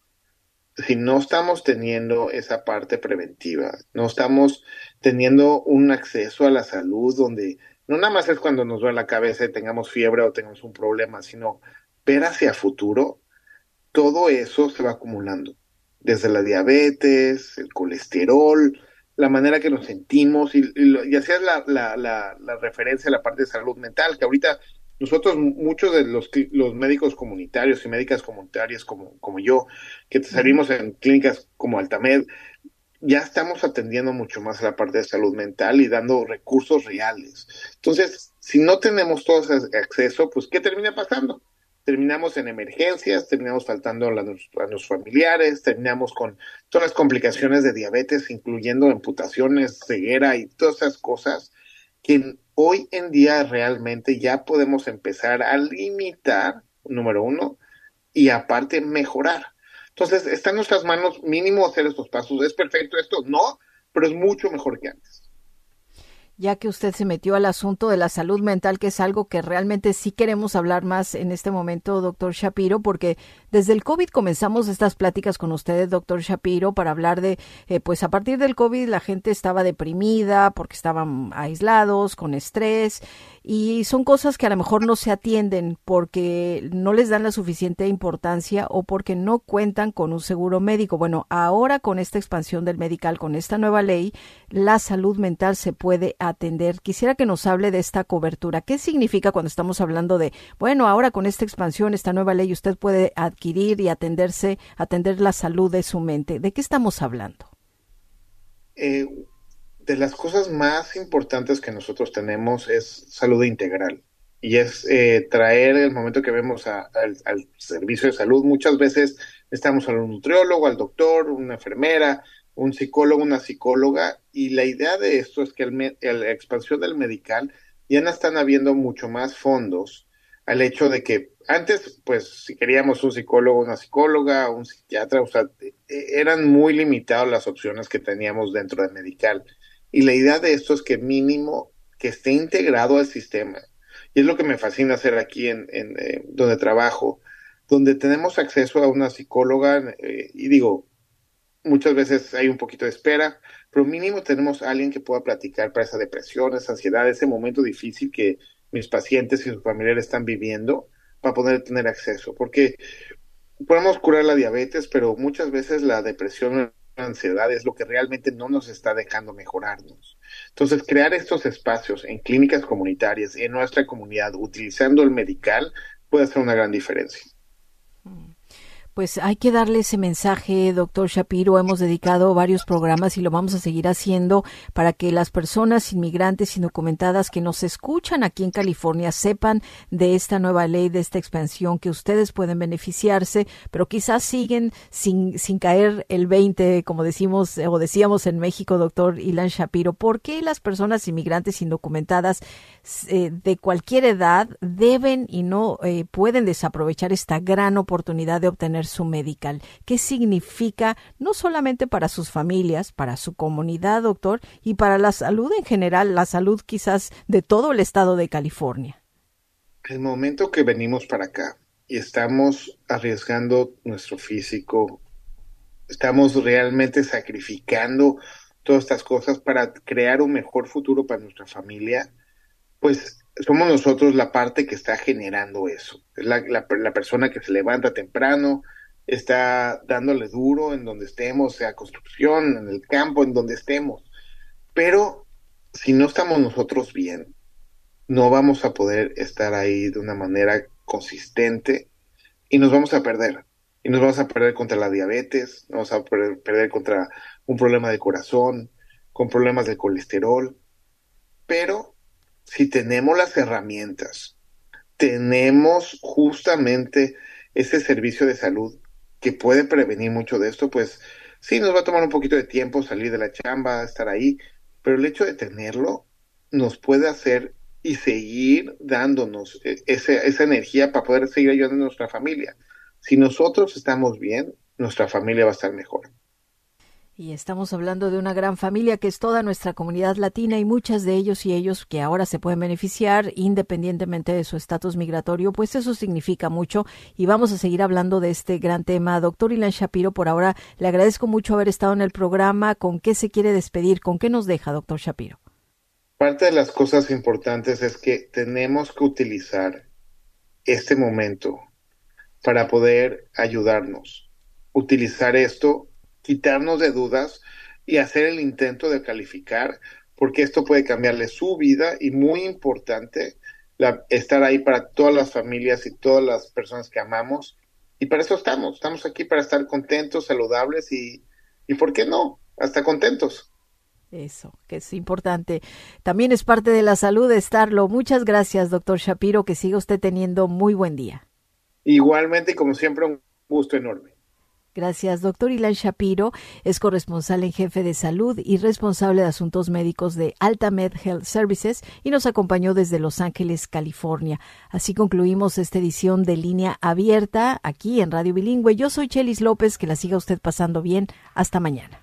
si 0.77 0.95
no 0.95 1.19
estamos 1.19 1.63
teniendo 1.63 2.31
esa 2.31 2.63
parte 2.63 2.97
preventiva, 2.97 3.77
no 3.93 4.07
estamos 4.07 4.63
teniendo 5.01 5.61
un 5.61 5.91
acceso 5.91 6.45
a 6.45 6.51
la 6.51 6.63
salud 6.63 7.15
donde 7.15 7.57
no 7.87 7.97
nada 7.97 8.13
más 8.13 8.29
es 8.29 8.39
cuando 8.39 8.65
nos 8.65 8.79
duele 8.81 8.95
la 8.95 9.07
cabeza 9.07 9.45
y 9.45 9.51
tengamos 9.51 9.91
fiebre 9.91 10.23
o 10.23 10.31
tengamos 10.31 10.63
un 10.63 10.73
problema, 10.73 11.21
sino 11.21 11.61
ver 12.05 12.23
hacia 12.23 12.53
futuro, 12.53 13.19
todo 13.93 14.27
eso 14.27 14.69
se 14.69 14.83
va 14.83 14.91
acumulando, 14.91 15.55
desde 16.01 16.27
la 16.27 16.41
diabetes, 16.41 17.57
el 17.57 17.71
colesterol, 17.71 18.77
la 19.15 19.29
manera 19.29 19.59
que 19.59 19.69
nos 19.69 19.85
sentimos, 19.85 20.55
y, 20.55 20.63
y, 20.75 21.15
así 21.15 21.31
es 21.31 21.41
la, 21.41 21.63
la, 21.67 21.95
la, 21.95 22.57
referencia 22.57 23.07
a 23.07 23.11
la 23.11 23.21
parte 23.21 23.43
de 23.43 23.47
salud 23.47 23.77
mental, 23.77 24.17
que 24.17 24.25
ahorita 24.25 24.59
nosotros, 24.99 25.37
muchos 25.37 25.93
de 25.93 26.05
los, 26.05 26.29
los 26.51 26.73
médicos 26.73 27.15
comunitarios 27.15 27.85
y 27.85 27.89
médicas 27.89 28.23
comunitarias 28.23 28.83
como, 28.83 29.17
como 29.19 29.39
yo, 29.39 29.67
que 30.09 30.23
salimos 30.23 30.69
en 30.71 30.93
clínicas 30.93 31.47
como 31.55 31.77
Altamed, 31.77 32.25
ya 33.01 33.19
estamos 33.19 33.63
atendiendo 33.63 34.13
mucho 34.13 34.41
más 34.41 34.61
a 34.61 34.65
la 34.65 34.75
parte 34.75 34.99
de 34.99 35.03
salud 35.03 35.35
mental 35.35 35.81
y 35.81 35.87
dando 35.87 36.25
recursos 36.25 36.85
reales. 36.85 37.47
Entonces, 37.75 38.33
si 38.39 38.59
no 38.59 38.79
tenemos 38.79 39.25
todo 39.25 39.41
ese 39.41 39.77
acceso, 39.77 40.29
pues, 40.29 40.47
¿qué 40.47 40.61
termina 40.61 40.95
pasando? 40.95 41.41
Terminamos 41.83 42.37
en 42.37 42.47
emergencias, 42.47 43.27
terminamos 43.27 43.65
faltando 43.65 44.07
a, 44.07 44.67
los 44.67 44.87
familiares, 44.87 45.61
terminamos 45.63 46.13
con 46.13 46.37
todas 46.69 46.89
las 46.89 46.95
complicaciones 46.95 47.63
de 47.63 47.73
diabetes, 47.73 48.29
incluyendo 48.29 48.87
amputaciones, 48.87 49.79
ceguera 49.85 50.35
y 50.35 50.47
todas 50.47 50.77
esas 50.77 50.97
cosas 50.97 51.51
que 52.01 52.37
hoy 52.55 52.87
en 52.91 53.11
día 53.11 53.43
realmente 53.43 54.19
ya 54.19 54.45
podemos 54.45 54.87
empezar 54.87 55.43
a 55.43 55.57
limitar, 55.57 56.63
número 56.85 57.23
uno, 57.23 57.57
y 58.13 58.29
aparte 58.29 58.81
mejorar. 58.81 59.47
Entonces, 59.89 60.25
está 60.27 60.51
en 60.51 60.57
nuestras 60.57 60.83
manos 60.83 61.21
mínimo 61.23 61.65
hacer 61.65 61.85
estos 61.85 62.09
pasos. 62.09 62.43
¿Es 62.43 62.53
perfecto 62.53 62.97
esto? 62.97 63.23
No, 63.25 63.59
pero 63.91 64.07
es 64.07 64.13
mucho 64.13 64.49
mejor 64.49 64.79
que 64.79 64.89
antes 64.89 65.22
ya 66.37 66.55
que 66.55 66.67
usted 66.67 66.95
se 66.95 67.05
metió 67.05 67.35
al 67.35 67.45
asunto 67.45 67.89
de 67.89 67.97
la 67.97 68.09
salud 68.09 68.41
mental, 68.41 68.79
que 68.79 68.87
es 68.87 68.99
algo 68.99 69.25
que 69.25 69.41
realmente 69.41 69.93
sí 69.93 70.11
queremos 70.11 70.55
hablar 70.55 70.83
más 70.83 71.13
en 71.13 71.31
este 71.31 71.51
momento, 71.51 72.01
doctor 72.01 72.33
Shapiro, 72.33 72.79
porque 72.79 73.17
desde 73.51 73.73
el 73.73 73.83
COVID 73.83 74.07
comenzamos 74.07 74.67
estas 74.67 74.95
pláticas 74.95 75.37
con 75.37 75.51
ustedes, 75.51 75.89
doctor 75.89 76.21
Shapiro, 76.21 76.73
para 76.73 76.91
hablar 76.91 77.21
de, 77.21 77.37
eh, 77.67 77.79
pues 77.79 78.03
a 78.03 78.09
partir 78.09 78.39
del 78.39 78.55
COVID 78.55 78.89
la 78.89 78.99
gente 78.99 79.29
estaba 79.29 79.63
deprimida 79.63 80.51
porque 80.51 80.75
estaban 80.75 81.31
aislados, 81.33 82.15
con 82.15 82.33
estrés, 82.33 83.01
y 83.43 83.83
son 83.83 84.03
cosas 84.03 84.37
que 84.37 84.47
a 84.47 84.49
lo 84.49 84.57
mejor 84.57 84.85
no 84.85 84.95
se 84.95 85.11
atienden 85.11 85.77
porque 85.85 86.67
no 86.73 86.93
les 86.93 87.09
dan 87.09 87.23
la 87.23 87.31
suficiente 87.31 87.87
importancia 87.87 88.67
o 88.69 88.83
porque 88.83 89.15
no 89.15 89.39
cuentan 89.39 89.91
con 89.91 90.13
un 90.13 90.21
seguro 90.21 90.59
médico. 90.59 90.97
Bueno, 90.97 91.27
ahora 91.29 91.79
con 91.79 91.99
esta 91.99 92.17
expansión 92.17 92.65
del 92.65 92.77
medical, 92.77 93.19
con 93.19 93.35
esta 93.35 93.57
nueva 93.57 93.81
ley, 93.81 94.13
la 94.49 94.79
salud 94.79 95.17
mental 95.17 95.55
se 95.55 95.73
puede 95.73 96.15
atender. 96.27 96.81
Quisiera 96.81 97.15
que 97.15 97.25
nos 97.25 97.45
hable 97.45 97.71
de 97.71 97.79
esta 97.79 98.03
cobertura. 98.03 98.61
¿Qué 98.61 98.77
significa 98.77 99.31
cuando 99.31 99.47
estamos 99.47 99.81
hablando 99.81 100.17
de, 100.17 100.33
bueno, 100.59 100.87
ahora 100.87 101.11
con 101.11 101.25
esta 101.25 101.45
expansión, 101.45 101.93
esta 101.93 102.13
nueva 102.13 102.33
ley, 102.33 102.51
usted 102.51 102.77
puede 102.77 103.13
adquirir 103.15 103.79
y 103.81 103.89
atenderse, 103.89 104.59
atender 104.77 105.21
la 105.21 105.33
salud 105.33 105.71
de 105.71 105.83
su 105.83 105.99
mente? 105.99 106.39
¿De 106.39 106.51
qué 106.51 106.61
estamos 106.61 107.01
hablando? 107.01 107.49
Eh, 108.75 109.07
de 109.79 109.97
las 109.97 110.15
cosas 110.15 110.49
más 110.49 110.95
importantes 110.95 111.59
que 111.59 111.71
nosotros 111.71 112.11
tenemos 112.11 112.69
es 112.69 113.05
salud 113.09 113.43
integral 113.43 114.03
y 114.43 114.57
es 114.57 114.85
eh, 114.89 115.27
traer 115.31 115.77
el 115.77 115.91
momento 115.91 116.21
que 116.21 116.31
vemos 116.31 116.67
al, 116.67 117.15
servicio 117.57 118.07
de 118.09 118.13
salud. 118.13 118.43
Muchas 118.43 118.77
veces 118.77 119.17
estamos 119.49 119.87
a 119.87 119.93
un 119.93 120.11
nutriólogo, 120.11 120.67
al 120.67 120.75
doctor, 120.75 121.29
una 121.29 121.53
enfermera, 121.53 122.23
un 122.55 122.73
psicólogo, 122.73 123.23
una 123.23 123.39
psicóloga, 123.39 124.19
y 124.31 124.49
la 124.49 124.65
idea 124.65 124.97
de 124.97 125.19
esto 125.19 125.41
es 125.41 125.53
que 125.53 125.65
la 125.65 126.31
expansión 126.31 126.79
del 126.79 126.95
medical 126.95 127.53
ya 127.89 128.01
no 128.01 128.09
están 128.09 128.37
habiendo 128.37 128.73
mucho 128.73 129.09
más 129.09 129.37
fondos 129.37 130.07
al 130.45 130.61
hecho 130.61 130.89
de 130.89 131.03
que 131.03 131.33
antes, 131.47 132.01
pues, 132.03 132.45
si 132.45 132.55
queríamos 132.55 133.03
un 133.03 133.11
psicólogo, 133.11 133.59
una 133.59 133.77
psicóloga, 133.77 134.49
un 134.49 134.65
psiquiatra, 134.65 135.21
o 135.21 135.27
sea, 135.27 135.49
e, 135.59 135.73
eran 136.19 136.47
muy 136.47 136.73
limitadas 136.73 137.27
las 137.27 137.47
opciones 137.47 137.89
que 137.89 137.99
teníamos 137.99 138.53
dentro 138.53 138.83
del 138.83 138.93
medical. 138.93 139.43
Y 139.91 140.03
la 140.03 140.13
idea 140.13 140.39
de 140.39 140.53
esto 140.53 140.73
es 140.73 140.81
que 140.81 140.97
mínimo 140.97 141.71
que 141.97 142.09
esté 142.09 142.31
integrado 142.31 142.97
al 142.97 143.05
sistema. 143.05 143.59
Y 144.13 144.21
es 144.21 144.25
lo 144.25 144.37
que 144.37 144.43
me 144.43 144.57
fascina 144.57 144.95
hacer 144.95 145.17
aquí 145.17 145.49
en, 145.49 145.67
eh, 145.71 146.23
donde 146.27 146.57
trabajo, 146.57 147.19
donde 147.69 147.95
tenemos 147.95 148.39
acceso 148.39 148.83
a 148.83 148.87
una 148.87 149.09
psicóloga 149.09 149.95
eh, 149.99 150.29
y 150.33 150.47
digo, 150.49 150.87
muchas 151.63 151.93
veces 151.95 152.33
hay 152.33 152.49
un 152.49 152.57
poquito 152.57 152.85
de 152.85 152.91
espera, 152.91 153.39
pero 153.71 153.85
mínimo 153.85 154.23
tenemos 154.23 154.61
a 154.61 154.71
alguien 154.71 154.91
que 154.91 154.99
pueda 154.99 155.23
platicar 155.23 155.73
para 155.73 155.85
esa 155.85 155.97
depresión, 155.97 156.53
esa 156.55 156.73
ansiedad, 156.73 157.07
ese 157.07 157.25
momento 157.25 157.61
difícil 157.61 158.11
que 158.11 158.37
mis 158.71 158.87
pacientes 158.87 159.45
y 159.45 159.51
sus 159.51 159.63
familiares 159.63 160.05
están 160.05 160.25
viviendo 160.25 160.89
para 161.21 161.33
poder 161.33 161.63
tener 161.63 161.87
acceso. 161.87 162.33
Porque 162.35 162.75
podemos 163.67 163.99
curar 163.99 164.25
la 164.25 164.35
diabetes, 164.35 164.87
pero 164.87 165.15
muchas 165.15 165.51
veces 165.51 165.81
la 165.81 166.01
depresión 166.01 166.73
la 166.95 167.05
ansiedad 167.05 167.51
es 167.51 167.65
lo 167.65 167.73
que 167.73 167.85
realmente 167.85 168.31
no 168.31 168.49
nos 168.49 168.67
está 168.67 168.93
dejando 168.93 169.33
mejorarnos. 169.33 170.17
Entonces, 170.49 170.83
crear 170.85 171.13
estos 171.13 171.45
espacios 171.45 172.05
en 172.05 172.19
clínicas 172.19 172.63
comunitarias, 172.65 173.35
en 173.35 173.51
nuestra 173.51 173.85
comunidad, 173.85 174.35
utilizando 174.35 175.01
el 175.01 175.11
medical, 175.11 175.73
puede 176.09 176.25
hacer 176.25 176.41
una 176.41 176.53
gran 176.53 176.71
diferencia. 176.71 177.32
Pues 178.93 179.17
hay 179.17 179.37
que 179.37 179.51
darle 179.51 179.79
ese 179.79 179.97
mensaje, 179.97 180.71
doctor 180.71 181.07
Shapiro. 181.07 181.57
Hemos 181.57 181.79
dedicado 181.79 182.35
varios 182.35 182.63
programas 182.63 183.17
y 183.17 183.21
lo 183.21 183.31
vamos 183.31 183.55
a 183.55 183.59
seguir 183.59 183.87
haciendo 183.87 184.43
para 184.73 184.93
que 184.93 185.11
las 185.11 185.31
personas 185.31 185.91
inmigrantes 185.93 186.55
indocumentadas 186.57 187.31
que 187.31 187.41
nos 187.41 187.63
escuchan 187.63 188.23
aquí 188.23 188.43
en 188.43 188.51
California 188.51 189.11
sepan 189.11 189.63
de 189.89 190.13
esta 190.13 190.37
nueva 190.37 190.67
ley, 190.67 190.89
de 190.89 190.99
esta 190.99 191.17
expansión, 191.17 191.79
que 191.79 191.89
ustedes 191.89 192.33
pueden 192.33 192.59
beneficiarse, 192.59 193.47
pero 193.71 193.87
quizás 193.87 194.23
siguen 194.23 194.71
sin, 194.91 195.39
sin 195.39 195.57
caer 195.57 196.05
el 196.07 196.27
20, 196.27 196.83
como 196.83 197.01
decimos 197.01 197.57
o 197.57 197.79
decíamos 197.79 198.27
en 198.27 198.37
México, 198.37 198.77
doctor 198.77 199.17
Ilan 199.19 199.47
Shapiro. 199.47 199.93
¿Por 199.93 200.21
qué 200.21 200.43
las 200.43 200.59
personas 200.59 201.07
inmigrantes 201.07 201.63
indocumentadas 201.63 202.41
eh, 203.07 203.31
de 203.31 203.55
cualquier 203.55 204.03
edad 204.03 204.49
deben 204.59 205.25
y 205.29 205.43
no 205.43 205.79
eh, 205.83 206.03
pueden 206.09 206.43
desaprovechar 206.43 207.13
esta 207.13 207.39
gran 207.39 207.77
oportunidad 207.77 208.41
de 208.41 208.49
obtener 208.49 208.85
su 208.85 209.05
medical. 209.05 209.61
¿Qué 209.85 209.97
significa 209.97 210.97
no 211.17 211.33
solamente 211.33 211.87
para 211.87 212.09
sus 212.09 212.29
familias, 212.29 212.91
para 212.91 213.15
su 213.15 213.35
comunidad, 213.35 214.03
doctor, 214.03 214.41
y 214.63 214.73
para 214.73 214.97
la 214.97 215.13
salud 215.13 215.49
en 215.57 215.63
general, 215.63 216.13
la 216.13 216.25
salud 216.25 216.59
quizás 216.65 217.11
de 217.27 217.41
todo 217.41 217.71
el 217.71 217.79
estado 217.79 218.17
de 218.17 218.27
California? 218.27 219.01
El 219.85 219.99
momento 219.99 220.51
que 220.51 220.63
venimos 220.63 221.05
para 221.05 221.25
acá 221.25 221.57
y 221.87 221.97
estamos 221.97 222.77
arriesgando 222.89 223.75
nuestro 223.85 224.17
físico, 224.17 224.99
estamos 225.87 226.35
realmente 226.43 227.03
sacrificando 227.05 228.17
todas 228.63 228.83
estas 228.83 229.03
cosas 229.03 229.39
para 229.39 229.73
crear 229.73 230.21
un 230.21 230.33
mejor 230.33 230.67
futuro 230.67 231.05
para 231.05 231.21
nuestra 231.21 231.45
familia, 231.45 232.11
pues 232.83 233.25
somos 233.47 233.69
nosotros 233.69 234.13
la 234.13 234.33
parte 234.33 234.65
que 234.65 234.75
está 234.75 234.97
generando 234.97 235.69
eso. 235.69 236.03
Es 236.17 236.25
la, 236.25 236.41
la, 236.41 236.93
persona 236.93 237.31
que 237.31 237.41
se 237.41 237.53
levanta 237.53 237.93
temprano, 237.93 238.61
está 239.07 239.81
dándole 239.87 240.27
duro 240.27 240.73
en 240.73 240.83
donde 240.83 241.05
estemos, 241.05 241.55
sea 241.55 241.75
construcción, 241.75 242.57
en 242.57 242.67
el 242.67 242.81
campo, 242.81 243.23
en 243.23 243.31
donde 243.31 243.53
estemos. 243.53 244.03
Pero 244.73 245.27
si 245.71 245.93
no 245.93 246.07
estamos 246.07 246.39
nosotros 246.39 246.91
bien, 246.91 247.33
no 248.09 248.29
vamos 248.29 248.65
a 248.65 248.73
poder 248.73 249.13
estar 249.15 249.53
ahí 249.53 249.89
de 249.89 249.99
una 249.99 250.13
manera 250.13 250.65
consistente 250.83 251.89
y 252.49 252.57
nos 252.57 252.69
vamos 252.69 252.93
a 252.93 253.01
perder. 253.01 253.45
Y 253.81 253.91
nos 253.91 254.01
vamos 254.01 254.19
a 254.19 254.27
perder 254.27 254.53
contra 254.53 254.77
la 254.77 254.89
diabetes, 254.89 255.67
nos 255.69 255.89
vamos 255.89 255.93
a 255.93 256.09
perder, 256.09 256.41
perder 256.41 256.69
contra 256.69 257.07
un 257.45 257.55
problema 257.55 257.89
de 257.91 257.99
corazón, 257.99 258.71
con 259.13 259.29
problemas 259.29 259.67
de 259.67 259.77
colesterol. 259.77 260.57
Pero 261.45 261.92
si 262.45 262.69
tenemos 262.69 263.17
las 263.17 263.35
herramientas, 263.37 264.37
tenemos 264.97 265.99
justamente 266.01 267.15
ese 267.53 267.79
servicio 267.79 268.25
de 268.25 268.35
salud 268.35 268.79
que 269.19 269.33
puede 269.33 269.63
prevenir 269.63 270.11
mucho 270.11 270.39
de 270.39 270.49
esto, 270.49 270.69
pues 270.69 270.99
sí, 271.39 271.59
nos 271.59 271.73
va 271.73 271.79
a 271.79 271.83
tomar 271.83 272.03
un 272.03 272.09
poquito 272.09 272.35
de 272.35 272.43
tiempo 272.43 272.83
salir 272.83 273.11
de 273.11 273.17
la 273.17 273.31
chamba, 273.31 273.83
estar 273.83 274.09
ahí, 274.09 274.37
pero 274.81 274.97
el 274.97 275.05
hecho 275.05 275.25
de 275.25 275.33
tenerlo 275.33 276.05
nos 276.51 276.77
puede 276.77 277.07
hacer 277.07 277.55
y 277.81 277.95
seguir 277.95 278.75
dándonos 278.79 279.59
e, 279.63 279.83
esa 279.87 280.43
energía 280.43 280.91
para 280.91 281.05
poder 281.05 281.27
seguir 281.27 281.51
ayudando 281.51 281.75
a 281.75 281.87
nuestra 281.87 282.07
familia. 282.07 282.55
Si 282.99 283.17
nosotros 283.17 283.75
estamos 283.75 284.19
bien, 284.19 284.55
nuestra 284.77 285.07
familia 285.07 285.45
va 285.45 285.51
a 285.51 285.53
estar 285.53 285.73
mejor. 285.73 286.09
Y 287.15 287.33
estamos 287.33 287.73
hablando 287.73 288.09
de 288.09 288.17
una 288.17 288.33
gran 288.33 288.57
familia 288.57 288.97
que 288.97 289.07
es 289.07 289.19
toda 289.19 289.43
nuestra 289.43 289.73
comunidad 289.73 290.15
latina 290.15 290.57
y 290.57 290.65
muchas 290.65 291.03
de 291.03 291.13
ellos 291.13 291.45
y 291.45 291.53
ellos 291.53 291.85
que 291.85 292.01
ahora 292.01 292.25
se 292.25 292.39
pueden 292.39 292.59
beneficiar 292.59 293.31
independientemente 293.35 294.31
de 294.31 294.43
su 294.43 294.57
estatus 294.57 294.95
migratorio, 294.95 295.53
pues 295.53 295.75
eso 295.75 295.93
significa 295.93 296.49
mucho 296.49 296.87
y 297.15 297.27
vamos 297.27 297.51
a 297.51 297.59
seguir 297.59 297.83
hablando 297.83 298.19
de 298.19 298.31
este 298.31 298.57
gran 298.57 298.83
tema. 298.83 299.19
Doctor 299.19 299.53
Ilan 299.53 299.69
Shapiro, 299.69 300.11
por 300.11 300.27
ahora 300.27 300.55
le 300.79 300.87
agradezco 300.87 301.27
mucho 301.27 301.53
haber 301.53 301.69
estado 301.69 301.93
en 301.93 302.01
el 302.01 302.09
programa. 302.09 302.73
¿Con 302.73 302.99
qué 302.99 303.13
se 303.13 303.29
quiere 303.29 303.53
despedir? 303.53 303.99
¿Con 303.99 304.17
qué 304.17 304.31
nos 304.31 304.47
deja, 304.47 304.71
doctor 304.71 304.99
Shapiro? 304.99 305.39
Parte 306.17 306.45
de 306.45 306.51
las 306.51 306.71
cosas 306.71 307.11
importantes 307.11 307.83
es 307.83 307.97
que 307.97 308.27
tenemos 308.33 308.91
que 308.91 309.03
utilizar 309.03 309.83
este 310.65 310.95
momento 310.95 311.59
para 312.41 312.67
poder 312.67 313.29
ayudarnos. 313.35 314.31
Utilizar 314.71 315.35
esto 315.35 315.89
quitarnos 316.23 316.79
de 316.79 316.91
dudas 316.91 317.41
y 317.85 317.97
hacer 317.97 318.25
el 318.25 318.39
intento 318.39 318.89
de 318.89 319.03
calificar, 319.03 319.79
porque 320.15 320.41
esto 320.41 320.63
puede 320.63 320.83
cambiarle 320.83 321.27
su 321.27 321.57
vida 321.57 321.95
y 321.99 322.09
muy 322.09 322.45
importante, 322.45 323.37
estar 324.09 324.41
ahí 324.43 324.59
para 324.59 324.87
todas 324.89 325.13
las 325.13 325.31
familias 325.31 325.85
y 325.85 325.93
todas 325.95 326.23
las 326.23 326.47
personas 326.47 326.89
que 326.89 326.99
amamos. 326.99 327.57
Y 327.99 328.07
para 328.07 328.23
eso 328.23 328.35
estamos, 328.35 328.75
estamos 328.75 329.05
aquí 329.05 329.25
para 329.25 329.41
estar 329.41 329.67
contentos, 329.67 330.25
saludables 330.25 330.91
y, 330.91 331.23
y 331.67 331.75
¿por 331.75 331.93
qué 331.93 332.05
no? 332.05 332.39
Hasta 332.57 332.83
contentos. 332.83 333.51
Eso, 334.11 334.53
que 334.67 334.77
es 334.77 334.93
importante. 334.93 335.61
También 336.03 336.31
es 336.31 336.43
parte 336.43 336.69
de 336.69 336.83
la 336.83 336.95
salud 336.95 337.31
estarlo. 337.31 337.87
Muchas 337.87 338.25
gracias, 338.25 338.69
doctor 338.69 338.99
Shapiro, 338.99 339.43
que 339.43 339.55
siga 339.55 339.77
usted 339.77 339.99
teniendo 339.99 340.47
muy 340.47 340.75
buen 340.75 340.95
día. 340.95 341.27
Igualmente, 341.83 342.53
como 342.55 342.75
siempre, 342.75 343.05
un 343.05 343.21
gusto 343.49 343.75
enorme. 343.75 344.13
Gracias, 344.75 345.21
doctor 345.21 345.51
Ilan 345.51 345.73
Shapiro. 345.73 346.31
Es 346.63 346.79
corresponsal 346.79 347.43
en 347.43 347.51
jefe 347.51 347.83
de 347.83 347.93
salud 347.93 348.39
y 348.43 348.57
responsable 348.57 349.21
de 349.21 349.27
asuntos 349.27 349.69
médicos 349.69 350.15
de 350.15 350.35
Altamed 350.39 350.93
Health 351.03 351.25
Services 351.25 351.81
y 352.03 352.09
nos 352.09 352.25
acompañó 352.25 352.73
desde 352.73 352.99
Los 352.99 353.21
Ángeles, 353.21 353.67
California. 353.67 354.39
Así 354.69 354.93
concluimos 354.93 355.57
esta 355.57 355.79
edición 355.79 356.23
de 356.23 356.37
Línea 356.37 356.77
Abierta 356.81 357.59
aquí 357.63 358.01
en 358.01 358.11
Radio 358.11 358.33
Bilingüe. 358.33 358.75
Yo 358.75 358.89
soy 358.89 359.07
Chelis 359.07 359.41
López. 359.41 359.77
Que 359.77 359.87
la 359.87 359.95
siga 359.95 360.17
usted 360.17 360.39
pasando 360.39 360.81
bien. 360.81 361.07
Hasta 361.35 361.59
mañana. 361.59 362.02